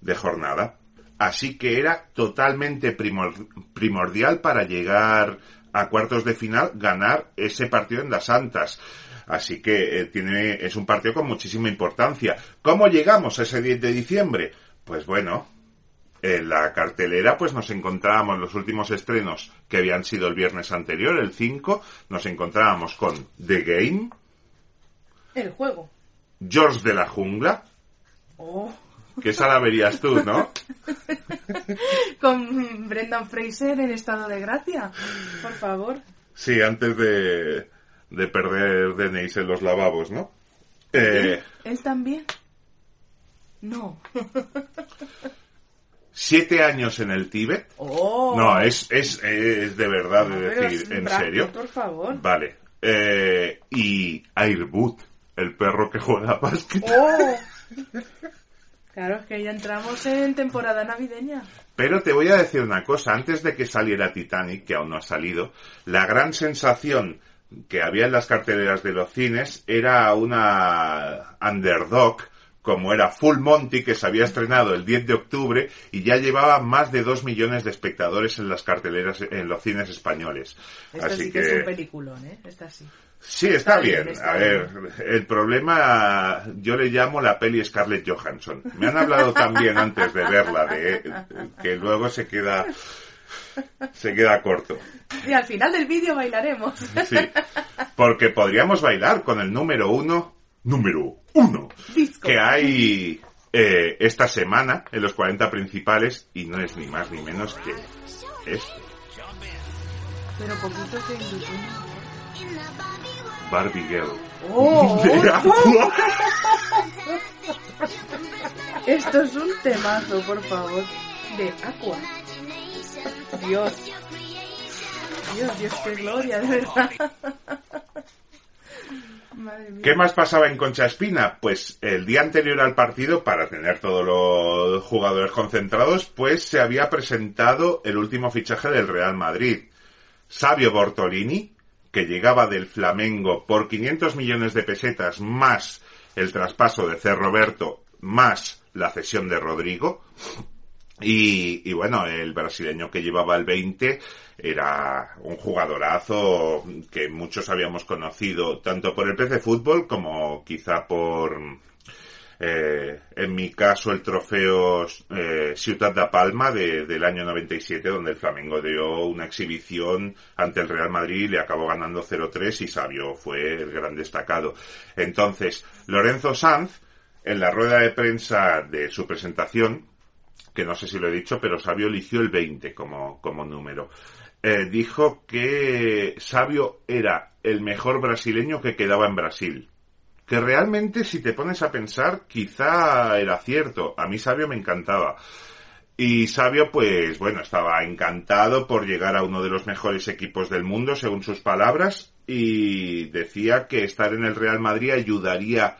de 0.00 0.14
jornada. 0.14 0.76
Así 1.18 1.56
que 1.58 1.78
era 1.78 2.06
totalmente 2.14 2.92
primor, 2.92 3.34
primordial 3.74 4.40
para 4.40 4.64
llegar 4.64 5.38
a 5.72 5.88
cuartos 5.88 6.24
de 6.24 6.34
final 6.34 6.72
ganar 6.74 7.30
ese 7.36 7.66
partido 7.66 8.02
en 8.02 8.10
las 8.10 8.26
Santas. 8.26 8.80
Así 9.26 9.62
que 9.62 10.00
eh, 10.00 10.06
tiene, 10.06 10.54
es 10.54 10.74
un 10.76 10.86
partido 10.86 11.14
con 11.14 11.26
muchísima 11.26 11.68
importancia. 11.68 12.36
¿Cómo 12.62 12.88
llegamos 12.88 13.38
a 13.38 13.42
ese 13.42 13.62
10 13.62 13.80
de 13.80 13.92
diciembre? 13.92 14.52
Pues 14.84 15.06
bueno, 15.06 15.46
en 16.22 16.48
la 16.48 16.72
cartelera 16.72 17.38
pues 17.38 17.52
nos 17.52 17.70
encontrábamos 17.70 18.38
los 18.38 18.54
últimos 18.54 18.90
estrenos 18.90 19.52
que 19.68 19.78
habían 19.78 20.04
sido 20.04 20.28
el 20.28 20.34
viernes 20.34 20.72
anterior, 20.72 21.18
el 21.18 21.32
5, 21.32 21.82
nos 22.08 22.26
encontrábamos 22.26 22.94
con 22.94 23.28
The 23.44 23.60
Game. 23.62 24.10
El 25.34 25.50
juego. 25.50 25.88
George 26.46 26.80
de 26.82 26.94
la 26.94 27.06
Jungla. 27.06 27.62
Oh. 28.36 28.72
Que 29.22 29.30
esa 29.30 29.48
la 29.48 29.58
verías 29.58 30.00
tú, 30.00 30.22
¿no? 30.24 30.50
Con 32.20 32.88
Brendan 32.88 33.28
Fraser 33.28 33.80
en 33.80 33.90
estado 33.90 34.28
de 34.28 34.40
gracia, 34.40 34.90
por 35.42 35.52
favor. 35.52 36.00
Sí, 36.34 36.60
antes 36.62 36.96
de, 36.96 37.68
de 38.10 38.28
perder 38.28 38.94
DNIs 38.96 39.36
en 39.38 39.46
los 39.46 39.62
lavabos, 39.62 40.10
¿no? 40.10 40.30
Eh, 40.92 41.42
¿Él, 41.64 41.72
¿Él 41.72 41.78
también? 41.80 42.24
No. 43.60 44.00
Siete 46.12 46.62
años 46.62 46.98
en 47.00 47.10
el 47.10 47.30
Tíbet. 47.30 47.66
Oh. 47.76 48.34
No, 48.36 48.60
es, 48.60 48.90
es, 48.90 49.22
es 49.22 49.76
de 49.76 49.88
verdad 49.88 50.28
No, 50.28 50.40
de 50.40 50.54
decir, 50.54 50.92
en 50.92 51.08
serio. 51.08 51.52
Por 51.52 51.68
favor. 51.68 52.20
Vale. 52.20 52.56
Eh, 52.82 53.60
y 53.70 54.22
Airbud, 54.34 54.98
el 55.36 55.54
perro 55.56 55.90
que 55.90 55.98
juega 55.98 56.32
a 56.32 56.38
básquet. 56.38 56.84
Oh. 56.90 57.36
Claro, 58.92 59.16
es 59.16 59.26
que 59.26 59.42
ya 59.42 59.50
entramos 59.50 60.04
en 60.06 60.34
temporada 60.34 60.84
navideña. 60.84 61.42
Pero 61.76 62.02
te 62.02 62.12
voy 62.12 62.28
a 62.28 62.36
decir 62.36 62.60
una 62.60 62.82
cosa, 62.82 63.12
antes 63.12 63.42
de 63.42 63.54
que 63.54 63.66
saliera 63.66 64.12
Titanic, 64.12 64.64
que 64.64 64.74
aún 64.74 64.90
no 64.90 64.96
ha 64.96 65.02
salido, 65.02 65.52
la 65.84 66.06
gran 66.06 66.32
sensación 66.32 67.20
que 67.68 67.82
había 67.82 68.06
en 68.06 68.12
las 68.12 68.26
carteleras 68.26 68.82
de 68.82 68.92
los 68.92 69.12
cines 69.12 69.64
era 69.66 70.12
una 70.14 71.36
underdog 71.40 72.22
como 72.62 72.92
era 72.92 73.10
Full 73.10 73.38
Monty, 73.38 73.82
que 73.82 73.94
se 73.94 74.06
había 74.06 74.24
estrenado 74.24 74.74
el 74.74 74.84
10 74.84 75.06
de 75.06 75.14
octubre 75.14 75.70
y 75.92 76.02
ya 76.02 76.16
llevaba 76.16 76.60
más 76.60 76.92
de 76.92 77.02
2 77.02 77.24
millones 77.24 77.64
de 77.64 77.70
espectadores 77.70 78.38
en 78.38 78.48
las 78.48 78.62
carteleras, 78.62 79.22
en 79.22 79.48
los 79.48 79.62
cines 79.62 79.88
españoles. 79.88 80.56
Esta 80.92 81.06
Así 81.06 81.24
sí 81.24 81.32
que, 81.32 81.40
que, 81.40 81.46
es 81.46 81.58
un 81.58 81.64
peliculón, 81.64 82.26
¿eh? 82.26 82.38
Esta 82.44 82.68
sí. 82.68 82.86
Sí, 83.20 83.46
está, 83.48 83.56
está 83.56 83.80
bien, 83.80 84.04
bien. 84.04 84.14
está 84.14 84.32
A 84.32 84.36
ver, 84.36 84.68
el 85.06 85.26
problema, 85.26 86.42
yo 86.56 86.76
le 86.76 86.90
llamo 86.90 87.20
la 87.20 87.38
peli 87.38 87.64
Scarlett 87.64 88.08
Johansson. 88.08 88.62
Me 88.78 88.88
han 88.88 88.96
hablado 88.96 89.32
también 89.32 89.78
antes 89.78 90.12
de 90.12 90.24
verla, 90.24 90.66
de 90.66 91.12
que 91.62 91.76
luego 91.76 92.08
se 92.08 92.26
queda, 92.26 92.66
se 93.92 94.14
queda 94.14 94.40
corto. 94.42 94.78
Y 95.26 95.32
al 95.32 95.44
final 95.44 95.72
del 95.72 95.86
vídeo 95.86 96.14
bailaremos. 96.14 96.78
Sí, 96.78 97.16
porque 97.96 98.30
podríamos 98.30 98.80
bailar 98.80 99.22
con 99.22 99.40
el 99.40 99.52
número 99.52 99.90
uno, 99.90 100.36
número 100.64 101.16
uno, 101.34 101.68
Disco. 101.94 102.28
que 102.28 102.38
hay 102.38 103.20
eh, 103.52 103.96
esta 103.98 104.28
semana 104.28 104.84
en 104.92 105.02
los 105.02 105.12
40 105.14 105.50
principales 105.50 106.28
y 106.34 106.44
no 106.44 106.60
es 106.60 106.76
ni 106.76 106.86
más 106.86 107.10
ni 107.10 107.20
menos 107.20 107.54
que 107.54 107.72
esto, 108.52 108.82
Pero 110.38 110.54
poquito. 110.56 110.98
Barbie 113.50 113.86
Girl. 113.88 114.12
¡Oh! 114.52 115.02
De 115.02 115.30
Aqua. 115.30 115.92
Esto 118.86 119.22
es 119.22 119.36
un 119.36 119.50
temazo, 119.62 120.20
por 120.22 120.40
favor. 120.42 120.84
De 121.36 121.52
Aqua. 121.64 121.96
Dios. 123.46 123.72
Dios, 125.34 125.58
Dios, 125.58 125.74
qué 125.84 125.94
gloria, 125.94 126.40
de 126.40 126.46
verdad. 126.48 126.90
Madre 129.34 129.70
mía. 129.70 129.80
¿Qué 129.82 129.94
más 129.94 130.12
pasaba 130.12 130.48
en 130.48 130.56
Concha 130.56 130.86
Espina? 130.86 131.38
Pues 131.40 131.78
el 131.80 132.04
día 132.04 132.20
anterior 132.20 132.60
al 132.60 132.74
partido, 132.74 133.24
para 133.24 133.48
tener 133.48 133.78
todos 133.78 134.04
los 134.04 134.84
jugadores 134.84 135.30
concentrados, 135.30 136.06
pues 136.06 136.42
se 136.44 136.60
había 136.60 136.90
presentado 136.90 137.80
el 137.84 137.96
último 137.96 138.30
fichaje 138.30 138.70
del 138.70 138.88
Real 138.88 139.16
Madrid. 139.16 139.68
Sabio 140.28 140.72
Bortolini, 140.72 141.54
que 141.90 142.06
llegaba 142.06 142.46
del 142.46 142.66
Flamengo 142.66 143.46
por 143.46 143.68
500 143.68 144.16
millones 144.16 144.54
de 144.54 144.62
pesetas 144.62 145.20
más 145.20 145.82
el 146.16 146.32
traspaso 146.32 146.86
de 146.86 146.96
C. 146.96 147.14
Roberto 147.14 147.84
más 148.00 148.62
la 148.74 148.90
cesión 148.90 149.28
de 149.28 149.38
Rodrigo. 149.38 150.02
Y, 151.00 151.62
y 151.68 151.72
bueno, 151.72 152.06
el 152.06 152.32
brasileño 152.34 152.90
que 152.90 153.02
llevaba 153.02 153.36
el 153.36 153.44
20 153.44 153.98
era 154.36 155.16
un 155.22 155.36
jugadorazo 155.36 156.64
que 156.90 157.08
muchos 157.08 157.48
habíamos 157.48 157.84
conocido 157.84 158.58
tanto 158.58 158.94
por 158.94 159.08
el 159.08 159.16
PC 159.16 159.38
Fútbol 159.38 159.86
como 159.86 160.44
quizá 160.44 160.86
por, 160.86 161.40
eh, 162.42 163.00
en 163.16 163.34
mi 163.34 163.50
caso, 163.52 163.92
el 163.92 164.00
trofeo 164.02 164.86
eh, 165.10 165.52
Ciutat 165.54 165.94
da 165.94 166.10
Palma 166.10 166.50
de- 166.50 166.86
del 166.86 167.04
año 167.04 167.22
97, 167.24 167.86
donde 167.90 168.12
el 168.12 168.16
Flamengo 168.16 168.62
dio 168.62 169.04
una 169.04 169.26
exhibición 169.26 170.14
ante 170.36 170.60
el 170.60 170.68
Real 170.68 170.88
Madrid 170.90 171.28
le 171.30 171.38
acabó 171.38 171.66
ganando 171.66 172.02
0-3 172.02 172.62
y 172.62 172.68
Sabio 172.68 173.14
fue 173.14 173.54
el 173.62 173.70
gran 173.70 173.94
destacado. 173.94 174.54
Entonces, 174.96 175.64
Lorenzo 175.86 176.34
Sanz, 176.34 176.80
en 177.24 177.40
la 177.40 177.50
rueda 177.50 177.80
de 177.80 177.90
prensa 177.90 178.62
de 178.62 178.90
su 178.90 179.06
presentación, 179.06 179.86
que 180.54 180.64
no 180.64 180.74
sé 180.74 180.86
si 180.88 180.98
lo 180.98 181.08
he 181.08 181.12
dicho, 181.12 181.38
pero 181.40 181.58
Sabio 181.58 181.88
eligió 181.88 182.20
el 182.20 182.30
20 182.30 182.72
como, 182.74 183.20
como 183.20 183.44
número. 183.44 183.90
Eh, 184.42 184.64
dijo 184.70 185.24
que 185.26 186.14
Sabio 186.16 186.80
era 186.88 187.32
el 187.42 187.60
mejor 187.60 188.00
brasileño 188.00 188.62
que 188.62 188.74
quedaba 188.76 189.06
en 189.06 189.14
Brasil. 189.14 189.68
Que 190.30 190.38
realmente, 190.38 191.02
si 191.02 191.18
te 191.18 191.32
pones 191.32 191.60
a 191.60 191.72
pensar, 191.72 192.28
quizá 192.28 193.18
era 193.18 193.36
cierto. 193.38 193.96
A 193.98 194.06
mí 194.06 194.16
Sabio 194.16 194.46
me 194.46 194.54
encantaba. 194.54 195.16
Y 195.96 196.28
Sabio, 196.28 196.70
pues 196.70 197.18
bueno, 197.18 197.40
estaba 197.40 197.82
encantado 197.82 198.68
por 198.68 198.86
llegar 198.86 199.16
a 199.16 199.24
uno 199.24 199.42
de 199.42 199.50
los 199.50 199.66
mejores 199.66 200.06
equipos 200.06 200.48
del 200.48 200.62
mundo, 200.62 200.94
según 200.94 201.24
sus 201.24 201.40
palabras, 201.40 202.14
y 202.28 203.06
decía 203.06 203.66
que 203.66 203.82
estar 203.82 204.14
en 204.14 204.24
el 204.24 204.36
Real 204.36 204.60
Madrid 204.60 204.92
ayudaría 204.92 205.78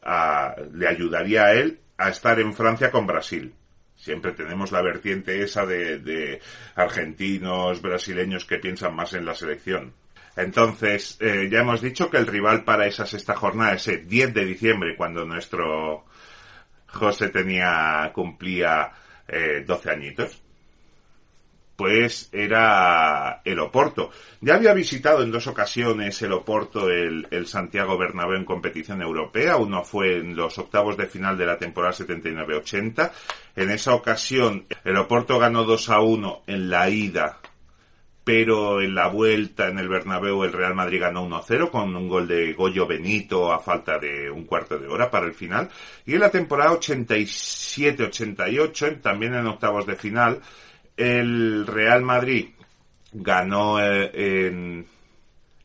a, 0.00 0.54
le 0.72 0.86
ayudaría 0.86 1.46
a 1.46 1.52
él 1.54 1.80
a 1.98 2.10
estar 2.10 2.38
en 2.38 2.54
Francia 2.54 2.92
con 2.92 3.08
Brasil. 3.08 3.52
Siempre 3.96 4.30
tenemos 4.30 4.70
la 4.70 4.82
vertiente 4.82 5.42
esa 5.42 5.66
de, 5.66 5.98
de 5.98 6.40
argentinos, 6.76 7.82
brasileños 7.82 8.44
que 8.44 8.58
piensan 8.58 8.94
más 8.94 9.12
en 9.14 9.24
la 9.24 9.34
selección. 9.34 9.92
Entonces, 10.36 11.18
eh, 11.20 11.48
ya 11.50 11.60
hemos 11.60 11.80
dicho 11.82 12.08
que 12.08 12.16
el 12.16 12.26
rival 12.26 12.64
para 12.64 12.86
esa 12.86 13.06
sexta 13.06 13.34
jornada 13.36 13.74
es 13.74 13.86
el 13.88 14.08
10 14.08 14.32
de 14.32 14.44
diciembre, 14.44 14.96
cuando 14.96 15.24
nuestro 15.24 16.04
José 16.86 17.28
tenía, 17.28 18.10
cumplía 18.14 18.92
eh, 19.28 19.64
12 19.66 19.90
añitos. 19.90 20.42
Pues 21.76 22.28
era 22.32 23.40
el 23.44 23.58
Oporto. 23.58 24.10
Ya 24.40 24.54
había 24.54 24.72
visitado 24.72 25.22
en 25.22 25.32
dos 25.32 25.46
ocasiones 25.48 26.20
el 26.22 26.32
Oporto, 26.32 26.88
el, 26.88 27.26
el 27.30 27.46
Santiago 27.46 27.98
Bernabéu 27.98 28.36
en 28.36 28.44
competición 28.44 29.02
europea. 29.02 29.56
Uno 29.56 29.82
fue 29.82 30.18
en 30.18 30.36
los 30.36 30.58
octavos 30.58 30.96
de 30.96 31.06
final 31.06 31.36
de 31.36 31.46
la 31.46 31.58
temporada 31.58 31.94
79-80. 31.94 33.10
En 33.56 33.70
esa 33.70 33.94
ocasión 33.94 34.66
el 34.84 34.96
Oporto 34.96 35.38
ganó 35.38 35.64
2 35.64 35.88
a 35.88 36.00
1 36.00 36.42
en 36.46 36.70
la 36.70 36.88
ida 36.88 37.40
pero 38.24 38.80
en 38.80 38.94
la 38.94 39.08
vuelta 39.08 39.68
en 39.68 39.78
el 39.78 39.88
Bernabéu 39.88 40.44
el 40.44 40.52
Real 40.52 40.74
Madrid 40.74 41.00
ganó 41.00 41.26
1-0 41.28 41.70
con 41.70 41.96
un 41.96 42.08
gol 42.08 42.28
de 42.28 42.52
Goyo 42.52 42.86
Benito 42.86 43.52
a 43.52 43.58
falta 43.58 43.98
de 43.98 44.30
un 44.30 44.44
cuarto 44.44 44.78
de 44.78 44.86
hora 44.86 45.10
para 45.10 45.26
el 45.26 45.34
final. 45.34 45.68
Y 46.06 46.14
en 46.14 46.20
la 46.20 46.30
temporada 46.30 46.70
87-88, 46.72 49.00
también 49.00 49.34
en 49.34 49.44
octavos 49.46 49.86
de 49.86 49.96
final, 49.96 50.40
el 50.96 51.66
Real 51.66 52.02
Madrid 52.02 52.50
ganó 53.12 53.80
eh, 53.80 54.46
en, 54.46 54.86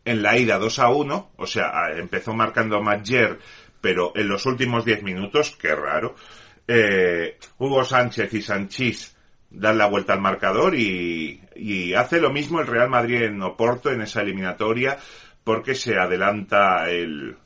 en 0.03 0.23
la 0.23 0.37
ida 0.37 0.57
2 0.57 0.79
a 0.79 0.89
1, 0.89 1.31
o 1.37 1.45
sea, 1.45 1.91
empezó 1.95 2.33
marcando 2.33 2.81
Mayer, 2.81 3.37
pero 3.79 4.13
en 4.15 4.27
los 4.27 4.47
últimos 4.47 4.83
10 4.83 5.03
minutos, 5.03 5.55
qué 5.61 5.75
raro, 5.75 6.15
eh, 6.67 7.37
Hugo 7.59 7.83
Sánchez 7.83 8.33
y 8.33 8.41
Sanchís 8.41 9.15
dan 9.49 9.77
la 9.77 9.87
vuelta 9.87 10.13
al 10.13 10.21
marcador 10.21 10.75
y, 10.75 11.41
y 11.55 11.93
hace 11.93 12.19
lo 12.19 12.31
mismo 12.31 12.59
el 12.59 12.67
Real 12.67 12.89
Madrid 12.89 13.23
en 13.23 13.41
Oporto 13.41 13.91
en 13.91 14.01
esa 14.01 14.21
eliminatoria 14.21 14.97
porque 15.43 15.75
se 15.75 15.97
adelanta 15.97 16.89
el, 16.89 17.37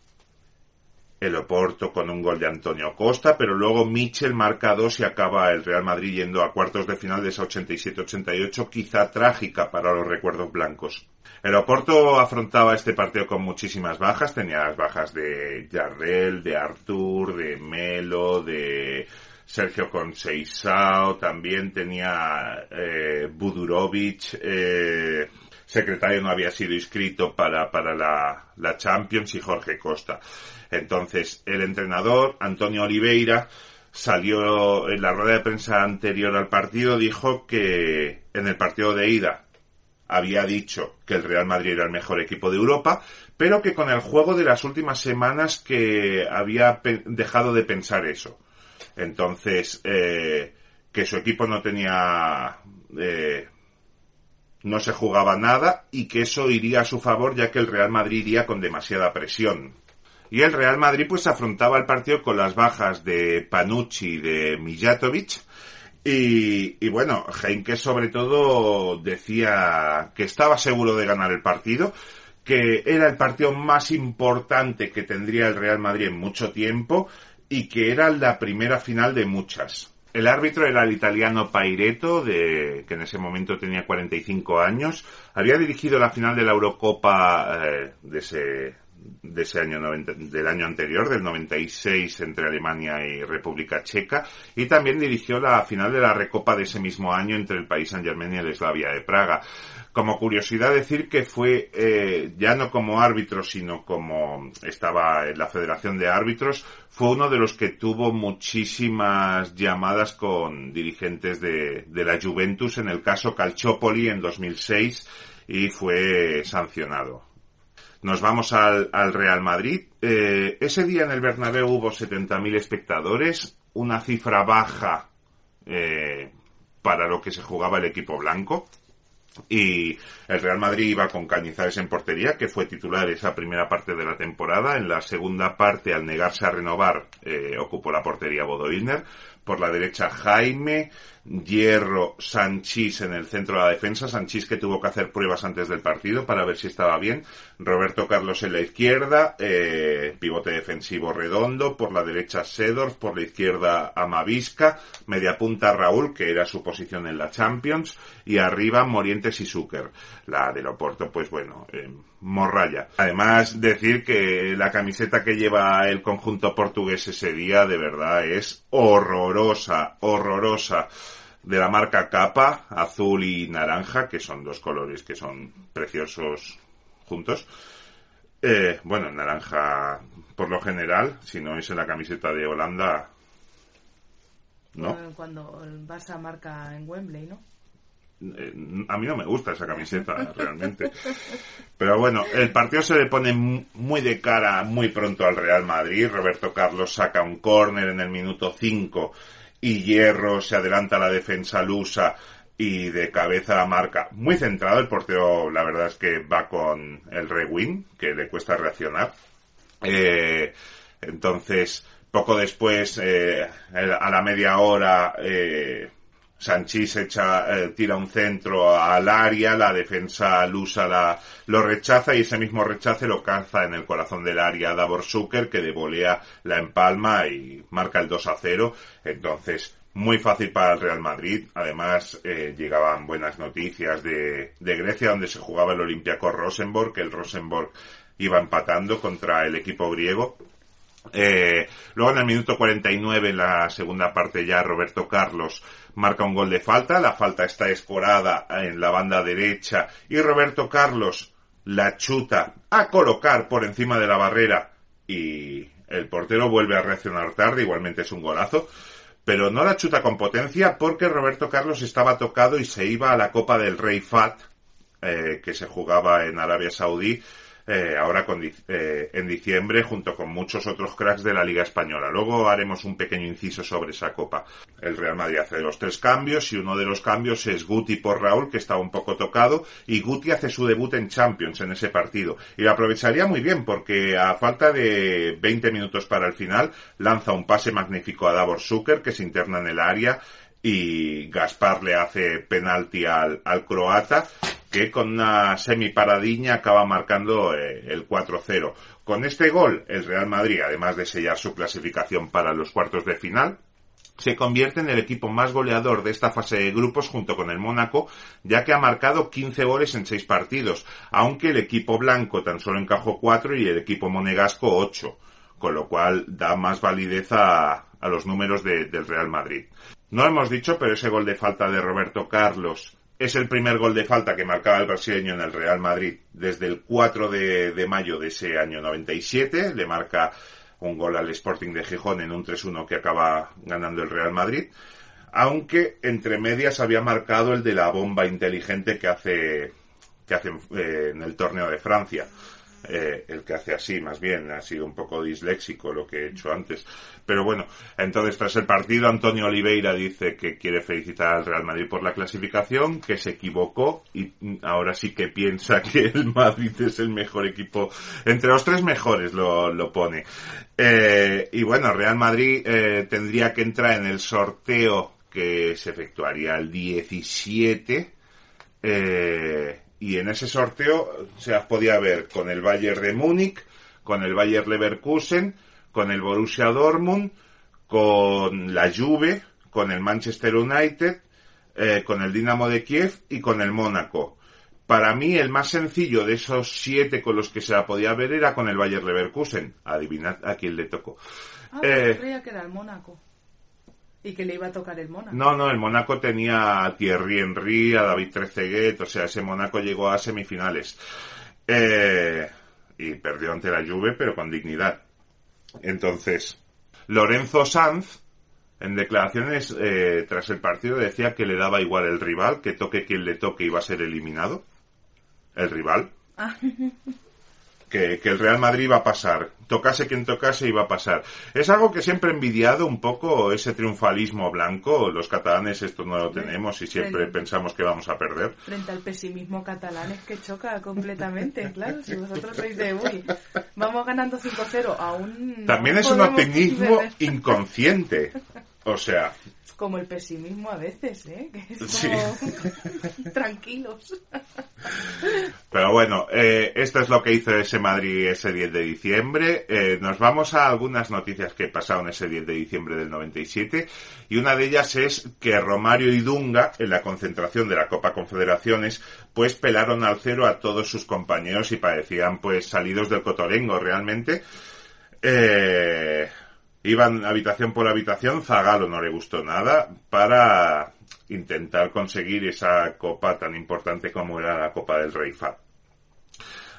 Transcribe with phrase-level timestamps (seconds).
[1.21, 5.51] el Oporto con un gol de Antonio Costa, pero luego Michel marca dos y acaba
[5.51, 10.07] el Real Madrid yendo a cuartos de final de esa 87-88, quizá trágica para los
[10.07, 11.07] recuerdos blancos.
[11.43, 17.35] El Oporto afrontaba este partido con muchísimas bajas, tenía las bajas de Jarrell, de Artur,
[17.35, 19.07] de Melo, de
[19.51, 25.27] Sergio Conceição, también tenía eh, Budurovic, eh,
[25.65, 30.21] secretario no había sido inscrito para, para la, la Champions y Jorge Costa.
[30.69, 33.49] Entonces, el entrenador, Antonio Oliveira,
[33.91, 39.09] salió en la rueda de prensa anterior al partido, dijo que en el partido de
[39.09, 39.47] ida
[40.07, 43.01] había dicho que el Real Madrid era el mejor equipo de Europa,
[43.35, 48.37] pero que con el juego de las últimas semanas que había dejado de pensar eso.
[48.95, 50.53] Entonces, eh,
[50.91, 52.57] que su equipo no tenía,
[52.97, 53.47] eh,
[54.63, 57.89] no se jugaba nada y que eso iría a su favor ya que el Real
[57.89, 59.73] Madrid iría con demasiada presión.
[60.29, 64.57] Y el Real Madrid pues afrontaba el partido con las bajas de Panucci y de
[64.57, 65.41] Mijatovic.
[66.03, 71.93] Y, y bueno, Heinke sobre todo decía que estaba seguro de ganar el partido,
[72.43, 77.07] que era el partido más importante que tendría el Real Madrid en mucho tiempo
[77.51, 79.93] y que era la primera final de muchas.
[80.13, 85.05] El árbitro era el italiano Paireto, de, que en ese momento tenía 45 años.
[85.33, 88.75] Había dirigido la final de la Eurocopa eh, de ese,
[89.23, 94.99] de ese año del año anterior, del 96 entre Alemania y República Checa, y también
[94.99, 98.33] dirigió la final de la Recopa de ese mismo año entre el país San Germain
[98.33, 99.41] y el Eslavia de Praga.
[99.91, 105.47] Como curiosidad decir que fue eh, ya no como árbitro, sino como estaba en la
[105.47, 112.05] Federación de Árbitros, fue uno de los que tuvo muchísimas llamadas con dirigentes de, de
[112.05, 115.07] la Juventus, en el caso Calciopoli en 2006,
[115.47, 117.30] y fue sancionado.
[118.03, 119.87] Nos vamos al, Real Madrid.
[120.01, 125.09] Eh, ese día en el Bernabéu hubo 70.000 espectadores, una cifra baja
[125.65, 126.31] eh,
[126.81, 128.67] para lo que se jugaba el equipo blanco.
[129.47, 133.95] Y el Real Madrid iba con Cañizares en portería, que fue titular esa primera parte
[133.95, 134.75] de la temporada.
[134.77, 138.67] En la segunda parte, al negarse a renovar, eh, ocupó la portería Bodo
[139.43, 140.91] Por la derecha, Jaime,
[141.23, 144.07] Hierro, Sanchís en el centro de la defensa.
[144.07, 147.23] Sanchís que tuvo que hacer pruebas antes del partido para ver si estaba bien.
[147.59, 151.77] Roberto Carlos en la izquierda, eh, pivote defensivo redondo.
[151.77, 152.95] Por la derecha, Sedorf.
[152.95, 154.79] Por la izquierda, Amavisca.
[155.05, 157.97] Media punta, Raúl, que era su posición en la Champions.
[158.25, 159.91] Y arriba, Morientes y Zucker.
[160.25, 161.87] La del Oporto, pues bueno, eh,
[162.21, 162.87] morralla.
[162.97, 168.65] Además, decir que la camiseta que lleva el conjunto portugués ese día, de verdad, es
[168.71, 170.87] horrorosa, horrorosa
[171.43, 176.59] de la marca Capa, azul y naranja, que son dos colores que son preciosos
[177.05, 177.47] juntos.
[178.41, 180.01] Eh, bueno, naranja
[180.35, 183.09] por lo general, si no es en la camiseta de Holanda,
[184.75, 184.97] ¿no?
[185.15, 187.39] Cuando vas a marca en Wembley, ¿no?
[188.21, 188.53] Eh,
[188.87, 190.91] a mí no me gusta esa camiseta, realmente.
[191.77, 196.07] Pero bueno, el partido se le pone muy de cara muy pronto al Real Madrid.
[196.07, 199.11] Roberto Carlos saca un córner en el minuto 5
[199.61, 202.15] y Hierro se adelanta a la defensa lusa
[202.57, 204.09] y de cabeza la marca.
[204.11, 208.57] Muy centrado, el portero la verdad es que va con el rewind, que le cuesta
[208.57, 209.13] reaccionar.
[209.81, 210.53] Eh,
[211.01, 215.89] entonces, poco después, eh, a la media hora, eh,
[216.41, 222.21] Sanchís echa, eh, tira un centro al área, la defensa lusa la, lo rechaza y
[222.21, 226.19] ese mismo rechace lo caza en el corazón del área Davor Zucker que de volea
[226.43, 228.73] la empalma y marca el 2 a 0.
[229.05, 231.47] Entonces, muy fácil para el Real Madrid.
[231.53, 237.01] Además, eh, llegaban buenas noticias de, de Grecia donde se jugaba el Olympiacos Rosenborg, que
[237.01, 237.69] el Rosenborg
[238.17, 240.37] iba empatando contra el equipo griego.
[241.13, 245.63] Eh, luego en el minuto 49, en la segunda parte ya, Roberto Carlos
[245.95, 250.69] marca un gol de falta, la falta está escorada en la banda derecha y Roberto
[250.69, 251.33] Carlos
[251.65, 254.71] la chuta a colocar por encima de la barrera
[255.07, 258.69] y el portero vuelve a reaccionar tarde, igualmente es un golazo,
[259.25, 263.17] pero no la chuta con potencia porque Roberto Carlos estaba tocado y se iba a
[263.17, 264.39] la Copa del Rey Fat,
[265.01, 267.21] eh, que se jugaba en Arabia Saudí,
[267.73, 268.25] eh, ahora
[268.67, 272.09] eh, en diciembre junto con muchos otros cracks de la Liga Española.
[272.11, 274.43] Luego haremos un pequeño inciso sobre esa copa.
[274.81, 278.21] El Real Madrid hace los tres cambios y uno de los cambios es Guti por
[278.21, 281.87] Raúl, que estaba un poco tocado, y Guti hace su debut en Champions en ese
[281.87, 282.35] partido.
[282.57, 287.31] Y lo aprovecharía muy bien porque a falta de 20 minutos para el final lanza
[287.31, 290.19] un pase magnífico a Davor Zucker que se interna en el área
[290.61, 294.27] y Gaspar le hace penalti al, al croata
[294.71, 298.73] que con una semiparadiña acaba marcando eh, el 4-0.
[299.03, 303.15] Con este gol, el Real Madrid, además de sellar su clasificación para los cuartos de
[303.15, 303.59] final,
[304.17, 307.59] se convierte en el equipo más goleador de esta fase de grupos junto con el
[307.59, 308.07] Mónaco,
[308.43, 312.79] ya que ha marcado 15 goles en 6 partidos, aunque el equipo blanco tan solo
[312.79, 315.17] encajó 4 y el equipo monegasco 8,
[315.57, 319.65] con lo cual da más validez a, los números del Real Madrid.
[320.09, 323.93] No hemos dicho, pero ese gol de falta de Roberto Carlos es el primer gol
[323.93, 328.17] de falta que marcaba el brasileño en el Real Madrid desde el 4 de, mayo
[328.17, 329.75] de ese año 97.
[329.75, 330.31] Le marca
[330.79, 334.69] un gol al Sporting de Gijón en un 3-1 que acaba ganando el Real Madrid.
[335.33, 339.71] Aunque entre medias había marcado el de la bomba inteligente que hace,
[340.25, 342.25] que hace eh, en el torneo de Francia.
[342.93, 346.27] Eh, el que hace así, más bien, ha sido un poco disléxico lo que he
[346.31, 346.85] hecho antes.
[347.25, 347.65] Pero bueno,
[347.97, 352.13] entonces tras el partido, Antonio Oliveira dice que quiere felicitar al Real Madrid por la
[352.13, 357.47] clasificación, que se equivocó y ahora sí que piensa que el Madrid es el mejor
[357.47, 357.89] equipo,
[358.25, 360.25] entre los tres mejores lo, lo pone.
[360.77, 366.57] Eh, y bueno, Real Madrid eh, tendría que entrar en el sorteo que se efectuaría
[366.57, 368.11] el 17.
[368.83, 373.63] Eh, y en ese sorteo se las podía ver con el Bayern de Múnich,
[374.03, 375.53] con el Bayern Leverkusen,
[375.91, 377.31] con el Borussia Dortmund,
[377.85, 381.21] con la Juve, con el Manchester United,
[381.75, 384.39] eh, con el Dinamo de Kiev y con el Mónaco.
[384.87, 388.33] Para mí el más sencillo de esos siete con los que se la podía ver
[388.33, 389.75] era con el Bayer Leverkusen.
[389.83, 391.17] Adivinad a quién le tocó.
[391.71, 393.19] Ah, eh, creía que era el Mónaco.
[394.23, 395.35] Y que le iba a tocar el Mónaco.
[395.35, 399.79] No, no, el Mónaco tenía a Thierry Henry, a David Trezeguet, o sea, ese Mónaco
[399.79, 400.97] llegó a semifinales.
[401.67, 402.47] Eh,
[402.97, 405.01] y perdió ante la Juve, pero con dignidad.
[405.81, 406.61] Entonces,
[407.07, 408.21] Lorenzo Sanz,
[408.79, 413.05] en declaraciones eh, tras el partido, decía que le daba igual el rival, que toque
[413.05, 414.63] quien le toque iba a ser eliminado
[415.55, 416.11] el rival.
[416.37, 416.55] Ah.
[417.91, 419.49] Que, el Real Madrid va a pasar.
[419.67, 421.23] Tocase quien tocase iba a pasar.
[421.53, 425.11] Es algo que siempre he envidiado un poco ese triunfalismo blanco.
[425.11, 428.53] Los catalanes esto no lo tenemos y siempre pensamos que vamos a perder.
[428.57, 432.01] Frente al pesimismo catalán es que choca completamente, claro.
[432.03, 433.23] Si vosotros sois de, uy,
[433.75, 435.65] vamos ganando 5-0, aún...
[435.67, 438.31] También es un optimismo inconsciente.
[438.83, 439.33] O sea,
[439.81, 441.49] como el pesimismo a veces, ¿eh?
[443.33, 444.13] tranquilos.
[445.71, 449.65] Pero bueno, eh, esto es lo que hizo ese Madrid ese 10 de diciembre.
[449.67, 453.87] Eh, nos vamos a algunas noticias que pasaron ese 10 de diciembre del 97
[454.29, 458.13] y una de ellas es que Romario y Dunga en la concentración de la Copa
[458.13, 459.01] Confederaciones
[459.33, 464.43] pues pelaron al cero a todos sus compañeros y parecían pues salidos del cotolengo realmente.
[465.23, 466.29] Eh,
[466.83, 470.93] Iban habitación por habitación, Zagalo no le gustó nada para
[471.29, 475.57] intentar conseguir esa copa tan importante como era la Copa del Rey Fa.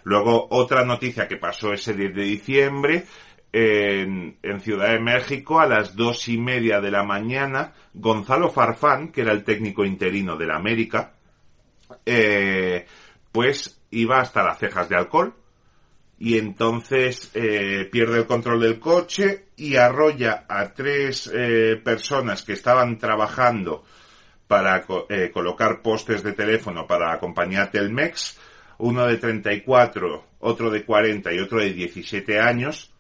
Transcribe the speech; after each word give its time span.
Luego, 0.05 0.49
otra 0.51 0.85
noticia 0.85 1.29
que 1.29 1.37
pasó 1.37 1.73
ese 1.73 1.95
10 1.95 2.15
de 2.15 2.23
diciembre, 2.23 3.05
en, 3.53 4.61
Ciudad 4.61 4.93
de 4.93 5.01
México, 5.01 5.61
a 5.61 5.67
las 5.67 5.95
dos 5.95 6.29
y 6.29 6.39
media 6.39 6.81
de 6.81 6.91
la 6.91 7.05
mañana, 7.05 7.73
Gonzalo 7.95 8.51
Farfán, 8.51 9.13
que 9.13 9.21
era 9.21 9.33
el 9.33 9.45
técnico 9.45 9.85
interino 9.85 10.37
de 10.37 10.47
la 10.47 10.57
América, 10.57 11.13
eh, 12.07 12.87
pues 13.31 13.81
iba 13.91 14.21
hasta 14.21 14.43
las 14.43 14.59
cejas 14.59 14.89
de 14.89 14.97
alcohol, 14.97 15.35
y 16.19 16.39
entonces 16.39 17.31
eh, 17.35 17.89
pierde 17.91 18.19
el 18.19 18.27
control 18.27 18.61
del 18.61 18.79
coche 18.79 19.47
y 19.63 19.77
arrolla 19.77 20.45
a 20.49 20.75
tres 20.75 21.31
eh, 21.33 21.81
personas 21.85 22.43
que 22.43 22.53
estaban 22.53 22.99
trabajando 22.99 23.85
para 24.49 24.85
eh, 25.09 25.31
colocar 25.33 25.83
postes 25.83 26.25
de 26.25 26.33
teléfono 26.33 26.85
para 26.85 27.13
la 27.13 27.21
compañía 27.21 27.71
Telmex, 27.71 28.41
uno 28.79 29.07
de 29.07 29.19
34, 29.19 30.25
otro 30.41 30.69
de 30.69 30.85
40 30.85 31.33
y 31.33 31.39
otro 31.39 31.61
de 31.61 31.73
17 31.73 32.41
años, 32.41 32.93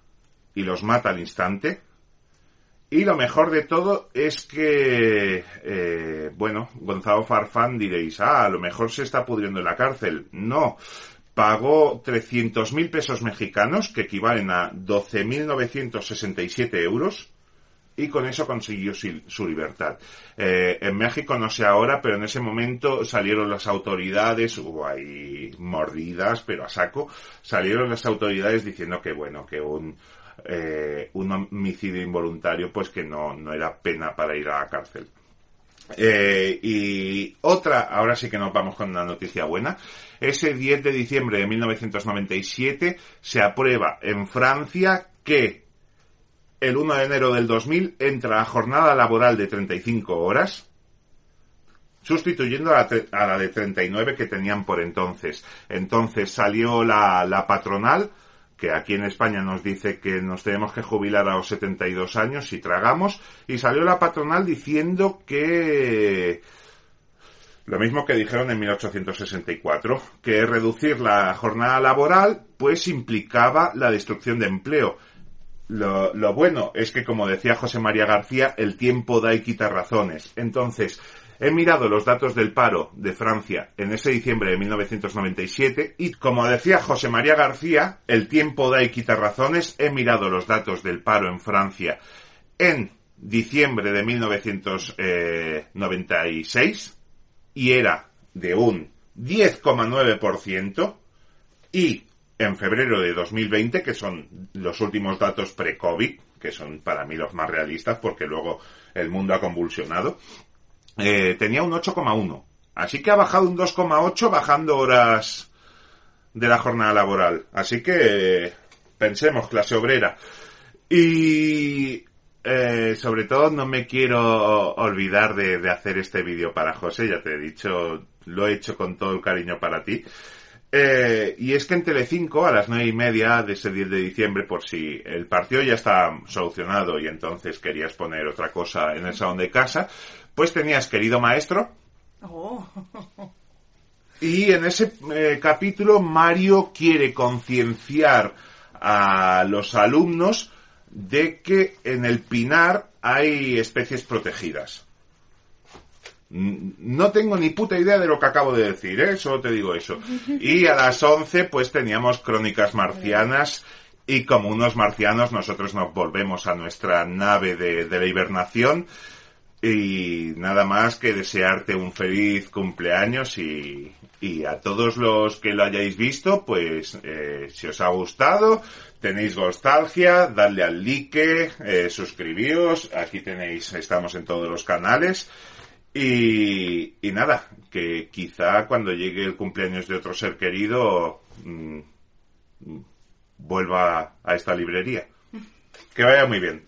y 0.54 0.62
los 0.62 0.84
mata 0.84 1.10
al 1.10 1.18
instante. 1.18 1.80
Y 2.90 3.04
lo 3.04 3.16
mejor 3.16 3.50
de 3.50 3.62
todo 3.62 4.10
es 4.14 4.46
que, 4.46 5.42
bueno, 6.36 6.68
Gonzalo 6.74 7.24
Farfán 7.24 7.76
diréis, 7.76 8.20
ah, 8.20 8.44
a 8.44 8.48
lo 8.50 8.60
mejor 8.60 8.92
se 8.92 9.02
está 9.02 9.24
pudriendo 9.24 9.58
en 9.58 9.64
la 9.64 9.74
cárcel. 9.74 10.26
No, 10.30 10.76
pagó 11.34 12.02
300.000 12.02 12.90
pesos 12.90 13.22
mexicanos, 13.22 13.88
que 13.88 14.02
equivalen 14.02 14.50
a 14.50 14.70
12.967 14.72 16.82
euros, 16.82 17.32
y 17.96 18.08
con 18.08 18.26
eso 18.26 18.46
consiguió 18.46 18.94
su, 18.94 19.46
libertad. 19.46 19.98
Eh, 20.36 20.78
en 20.80 20.96
México 20.96 21.38
no 21.38 21.50
sé 21.50 21.64
ahora, 21.64 22.00
pero 22.00 22.16
en 22.16 22.24
ese 22.24 22.40
momento 22.40 23.04
salieron 23.04 23.50
las 23.50 23.66
autoridades, 23.66 24.56
hubo 24.58 24.86
ahí 24.86 25.50
mordidas, 25.58 26.42
pero 26.42 26.64
a 26.64 26.68
saco, 26.68 27.08
salieron 27.42 27.90
las 27.90 28.06
autoridades 28.06 28.64
diciendo 28.64 29.00
que 29.02 29.12
bueno, 29.12 29.44
que 29.44 29.60
un, 29.60 29.96
eh, 30.44 31.10
un 31.12 31.32
homicidio 31.32 32.02
involuntario, 32.02 32.72
pues 32.72 32.88
que 32.88 33.04
no, 33.04 33.34
no 33.34 33.52
era 33.52 33.76
pena 33.76 34.16
para 34.16 34.36
ir 34.36 34.48
a 34.48 34.60
la 34.60 34.68
cárcel. 34.68 35.08
Eh, 35.96 36.58
y 36.62 37.36
otra, 37.42 37.80
ahora 37.80 38.16
sí 38.16 38.28
que 38.28 38.38
nos 38.38 38.52
vamos 38.52 38.74
con 38.74 38.90
una 38.90 39.04
noticia 39.04 39.44
buena. 39.44 39.76
Ese 40.20 40.54
10 40.54 40.82
de 40.82 40.92
diciembre 40.92 41.38
de 41.38 41.46
1997 41.46 42.96
se 43.20 43.42
aprueba 43.42 43.98
en 44.02 44.26
Francia 44.26 45.08
que 45.24 45.64
el 46.60 46.76
1 46.76 46.94
de 46.94 47.04
enero 47.04 47.32
del 47.32 47.46
2000 47.46 47.96
entra 47.98 48.40
a 48.40 48.44
jornada 48.44 48.94
laboral 48.94 49.36
de 49.36 49.48
35 49.48 50.16
horas, 50.16 50.68
sustituyendo 52.02 52.72
a 52.74 52.88
la, 53.26 53.38
de 53.38 53.48
39 53.48 54.14
que 54.14 54.26
tenían 54.26 54.64
por 54.64 54.80
entonces. 54.80 55.44
Entonces 55.68 56.30
salió 56.30 56.84
la, 56.84 57.24
la 57.24 57.46
patronal 57.46 58.10
que 58.62 58.70
aquí 58.70 58.94
en 58.94 59.02
España 59.02 59.42
nos 59.42 59.64
dice 59.64 59.98
que 59.98 60.22
nos 60.22 60.44
tenemos 60.44 60.72
que 60.72 60.82
jubilar 60.82 61.28
a 61.28 61.34
los 61.34 61.48
72 61.48 62.14
años 62.14 62.46
si 62.46 62.60
tragamos, 62.60 63.20
y 63.48 63.58
salió 63.58 63.82
la 63.82 63.98
patronal 63.98 64.46
diciendo 64.46 65.20
que 65.26 66.42
lo 67.66 67.78
mismo 67.80 68.06
que 68.06 68.14
dijeron 68.14 68.52
en 68.52 68.60
1864, 68.60 70.00
que 70.22 70.46
reducir 70.46 71.00
la 71.00 71.34
jornada 71.34 71.80
laboral 71.80 72.44
pues 72.56 72.86
implicaba 72.86 73.72
la 73.74 73.90
destrucción 73.90 74.38
de 74.38 74.46
empleo. 74.46 74.96
Lo, 75.66 76.14
lo, 76.14 76.32
bueno 76.32 76.70
es 76.76 76.92
que, 76.92 77.02
como 77.02 77.26
decía 77.26 77.56
José 77.56 77.80
María 77.80 78.06
García, 78.06 78.54
el 78.56 78.76
tiempo 78.76 79.20
da 79.20 79.34
y 79.34 79.40
quita 79.40 79.70
razones. 79.70 80.32
Entonces, 80.36 81.00
He 81.44 81.50
mirado 81.50 81.88
los 81.88 82.04
datos 82.04 82.36
del 82.36 82.52
paro 82.52 82.92
de 82.94 83.12
Francia 83.12 83.70
en 83.76 83.90
ese 83.90 84.12
diciembre 84.12 84.52
de 84.52 84.58
1997 84.58 85.96
y, 85.98 86.12
como 86.12 86.46
decía 86.46 86.80
José 86.80 87.08
María 87.08 87.34
García, 87.34 87.98
el 88.06 88.28
tiempo 88.28 88.70
da 88.70 88.84
y 88.84 88.90
quita 88.90 89.16
razones. 89.16 89.74
He 89.80 89.90
mirado 89.90 90.30
los 90.30 90.46
datos 90.46 90.84
del 90.84 91.02
paro 91.02 91.28
en 91.28 91.40
Francia 91.40 91.98
en 92.58 92.92
diciembre 93.16 93.90
de 93.90 94.04
1996 94.04 96.98
y 97.54 97.72
era 97.72 98.08
de 98.34 98.54
un 98.54 98.92
10,9% 99.18 100.94
y 101.72 102.04
en 102.38 102.56
febrero 102.56 103.00
de 103.00 103.14
2020, 103.14 103.82
que 103.82 103.94
son 103.94 104.48
los 104.52 104.80
últimos 104.80 105.18
datos 105.18 105.50
pre-COVID, 105.54 106.20
que 106.38 106.52
son 106.52 106.82
para 106.82 107.04
mí 107.04 107.16
los 107.16 107.34
más 107.34 107.50
realistas 107.50 107.98
porque 107.98 108.26
luego 108.26 108.60
el 108.94 109.10
mundo 109.10 109.34
ha 109.34 109.40
convulsionado, 109.40 110.18
eh, 110.98 111.36
tenía 111.38 111.62
un 111.62 111.72
8,1. 111.72 112.44
Así 112.74 113.02
que 113.02 113.10
ha 113.10 113.16
bajado 113.16 113.48
un 113.48 113.56
2,8 113.56 114.30
bajando 114.30 114.78
horas 114.78 115.50
de 116.34 116.48
la 116.48 116.58
jornada 116.58 116.94
laboral. 116.94 117.46
Así 117.52 117.82
que 117.82 118.52
pensemos, 118.98 119.48
clase 119.48 119.74
obrera. 119.74 120.16
Y 120.88 122.04
eh, 122.44 122.96
sobre 122.96 123.24
todo 123.24 123.50
no 123.50 123.66
me 123.66 123.86
quiero 123.86 124.74
olvidar 124.74 125.34
de, 125.34 125.70
hacer 125.70 125.98
este 125.98 126.22
vídeo 126.22 126.52
para 126.52 126.74
José, 126.74 127.08
ya 127.08 127.22
te 127.22 127.34
he 127.34 127.38
dicho, 127.38 128.06
lo 128.26 128.46
he 128.46 128.54
hecho 128.54 128.76
con 128.76 128.96
todo 128.96 129.12
el 129.12 129.20
cariño 129.20 129.58
para 129.58 129.84
ti. 129.84 130.04
Eh, 130.74 131.36
y 131.38 131.52
es 131.52 131.66
que 131.66 131.74
en 131.74 131.84
Telecinco, 131.84 132.46
a 132.46 132.50
las 132.50 132.68
nueve 132.68 132.86
y 132.86 132.92
media 132.94 133.42
de 133.42 133.52
ese 133.52 133.70
10 133.70 133.90
de 133.90 133.98
diciembre, 133.98 134.44
por 134.44 134.64
si 134.64 135.02
el 135.04 135.26
partido 135.26 135.62
ya 135.62 135.74
está 135.74 136.18
solucionado 136.26 136.98
y 136.98 137.06
entonces 137.06 137.58
querías 137.58 137.92
poner 137.92 138.26
otra 138.26 138.50
cosa 138.50 138.94
en 138.96 139.06
el 139.06 139.14
salón 139.14 139.36
de 139.36 139.50
casa, 139.50 139.88
pues 140.34 140.52
tenías 140.52 140.88
querido 140.88 141.20
maestro. 141.20 141.70
Oh. 142.22 142.66
Y 144.22 144.52
en 144.52 144.64
ese 144.64 144.92
eh, 145.12 145.40
capítulo 145.42 145.98
Mario 145.98 146.70
quiere 146.72 147.12
concienciar 147.12 148.32
a 148.80 149.42
los 149.42 149.74
alumnos 149.74 150.52
de 150.88 151.40
que 151.40 151.78
en 151.82 152.04
el 152.04 152.20
pinar 152.20 152.88
hay 153.02 153.58
especies 153.58 154.04
protegidas. 154.04 154.84
No 156.30 157.10
tengo 157.10 157.36
ni 157.36 157.50
puta 157.50 157.76
idea 157.76 157.98
de 157.98 158.06
lo 158.06 158.20
que 158.20 158.26
acabo 158.26 158.52
de 158.52 158.70
decir, 158.70 159.00
¿eh? 159.00 159.16
solo 159.16 159.40
te 159.40 159.50
digo 159.50 159.74
eso. 159.74 159.98
Y 160.40 160.66
a 160.66 160.76
las 160.76 161.02
11 161.02 161.44
pues 161.44 161.72
teníamos 161.72 162.20
Crónicas 162.20 162.74
Marcianas 162.76 163.64
Y 164.06 164.24
como 164.24 164.50
unos 164.50 164.76
marcianos, 164.76 165.32
nosotros 165.32 165.74
nos 165.74 165.92
volvemos 165.92 166.46
a 166.46 166.54
nuestra 166.54 167.04
nave 167.06 167.56
de, 167.56 167.86
de 167.86 167.98
la 167.98 168.06
hibernación. 168.06 168.86
Y 169.62 170.34
nada 170.36 170.64
más 170.64 170.96
que 170.96 171.12
desearte 171.12 171.76
un 171.76 171.92
feliz 171.92 172.50
cumpleaños 172.50 173.38
y, 173.38 173.92
y 174.20 174.44
a 174.44 174.60
todos 174.60 174.96
los 174.96 175.36
que 175.36 175.52
lo 175.52 175.62
hayáis 175.62 175.96
visto, 175.96 176.44
pues 176.44 176.98
eh, 177.04 177.48
si 177.52 177.68
os 177.68 177.80
ha 177.80 177.88
gustado, 177.88 178.60
tenéis 179.00 179.36
nostalgia, 179.36 180.26
dadle 180.26 180.64
al 180.64 180.84
like, 180.84 181.50
eh, 181.64 181.90
suscribíos, 181.90 182.90
aquí 182.94 183.20
tenéis, 183.20 183.72
estamos 183.72 184.14
en 184.16 184.24
todos 184.24 184.48
los 184.48 184.64
canales. 184.64 185.30
Y, 185.94 186.94
y 187.02 187.12
nada, 187.12 187.48
que 187.70 188.08
quizá 188.10 188.66
cuando 188.66 188.92
llegue 188.92 189.24
el 189.24 189.36
cumpleaños 189.36 189.86
de 189.86 189.96
otro 189.96 190.14
ser 190.14 190.36
querido, 190.36 191.22
mm, 191.44 191.80
vuelva 193.38 194.16
a 194.22 194.34
esta 194.34 194.54
librería. 194.54 195.06
Que 195.94 196.04
vaya 196.04 196.26
muy 196.26 196.40
bien. 196.40 196.64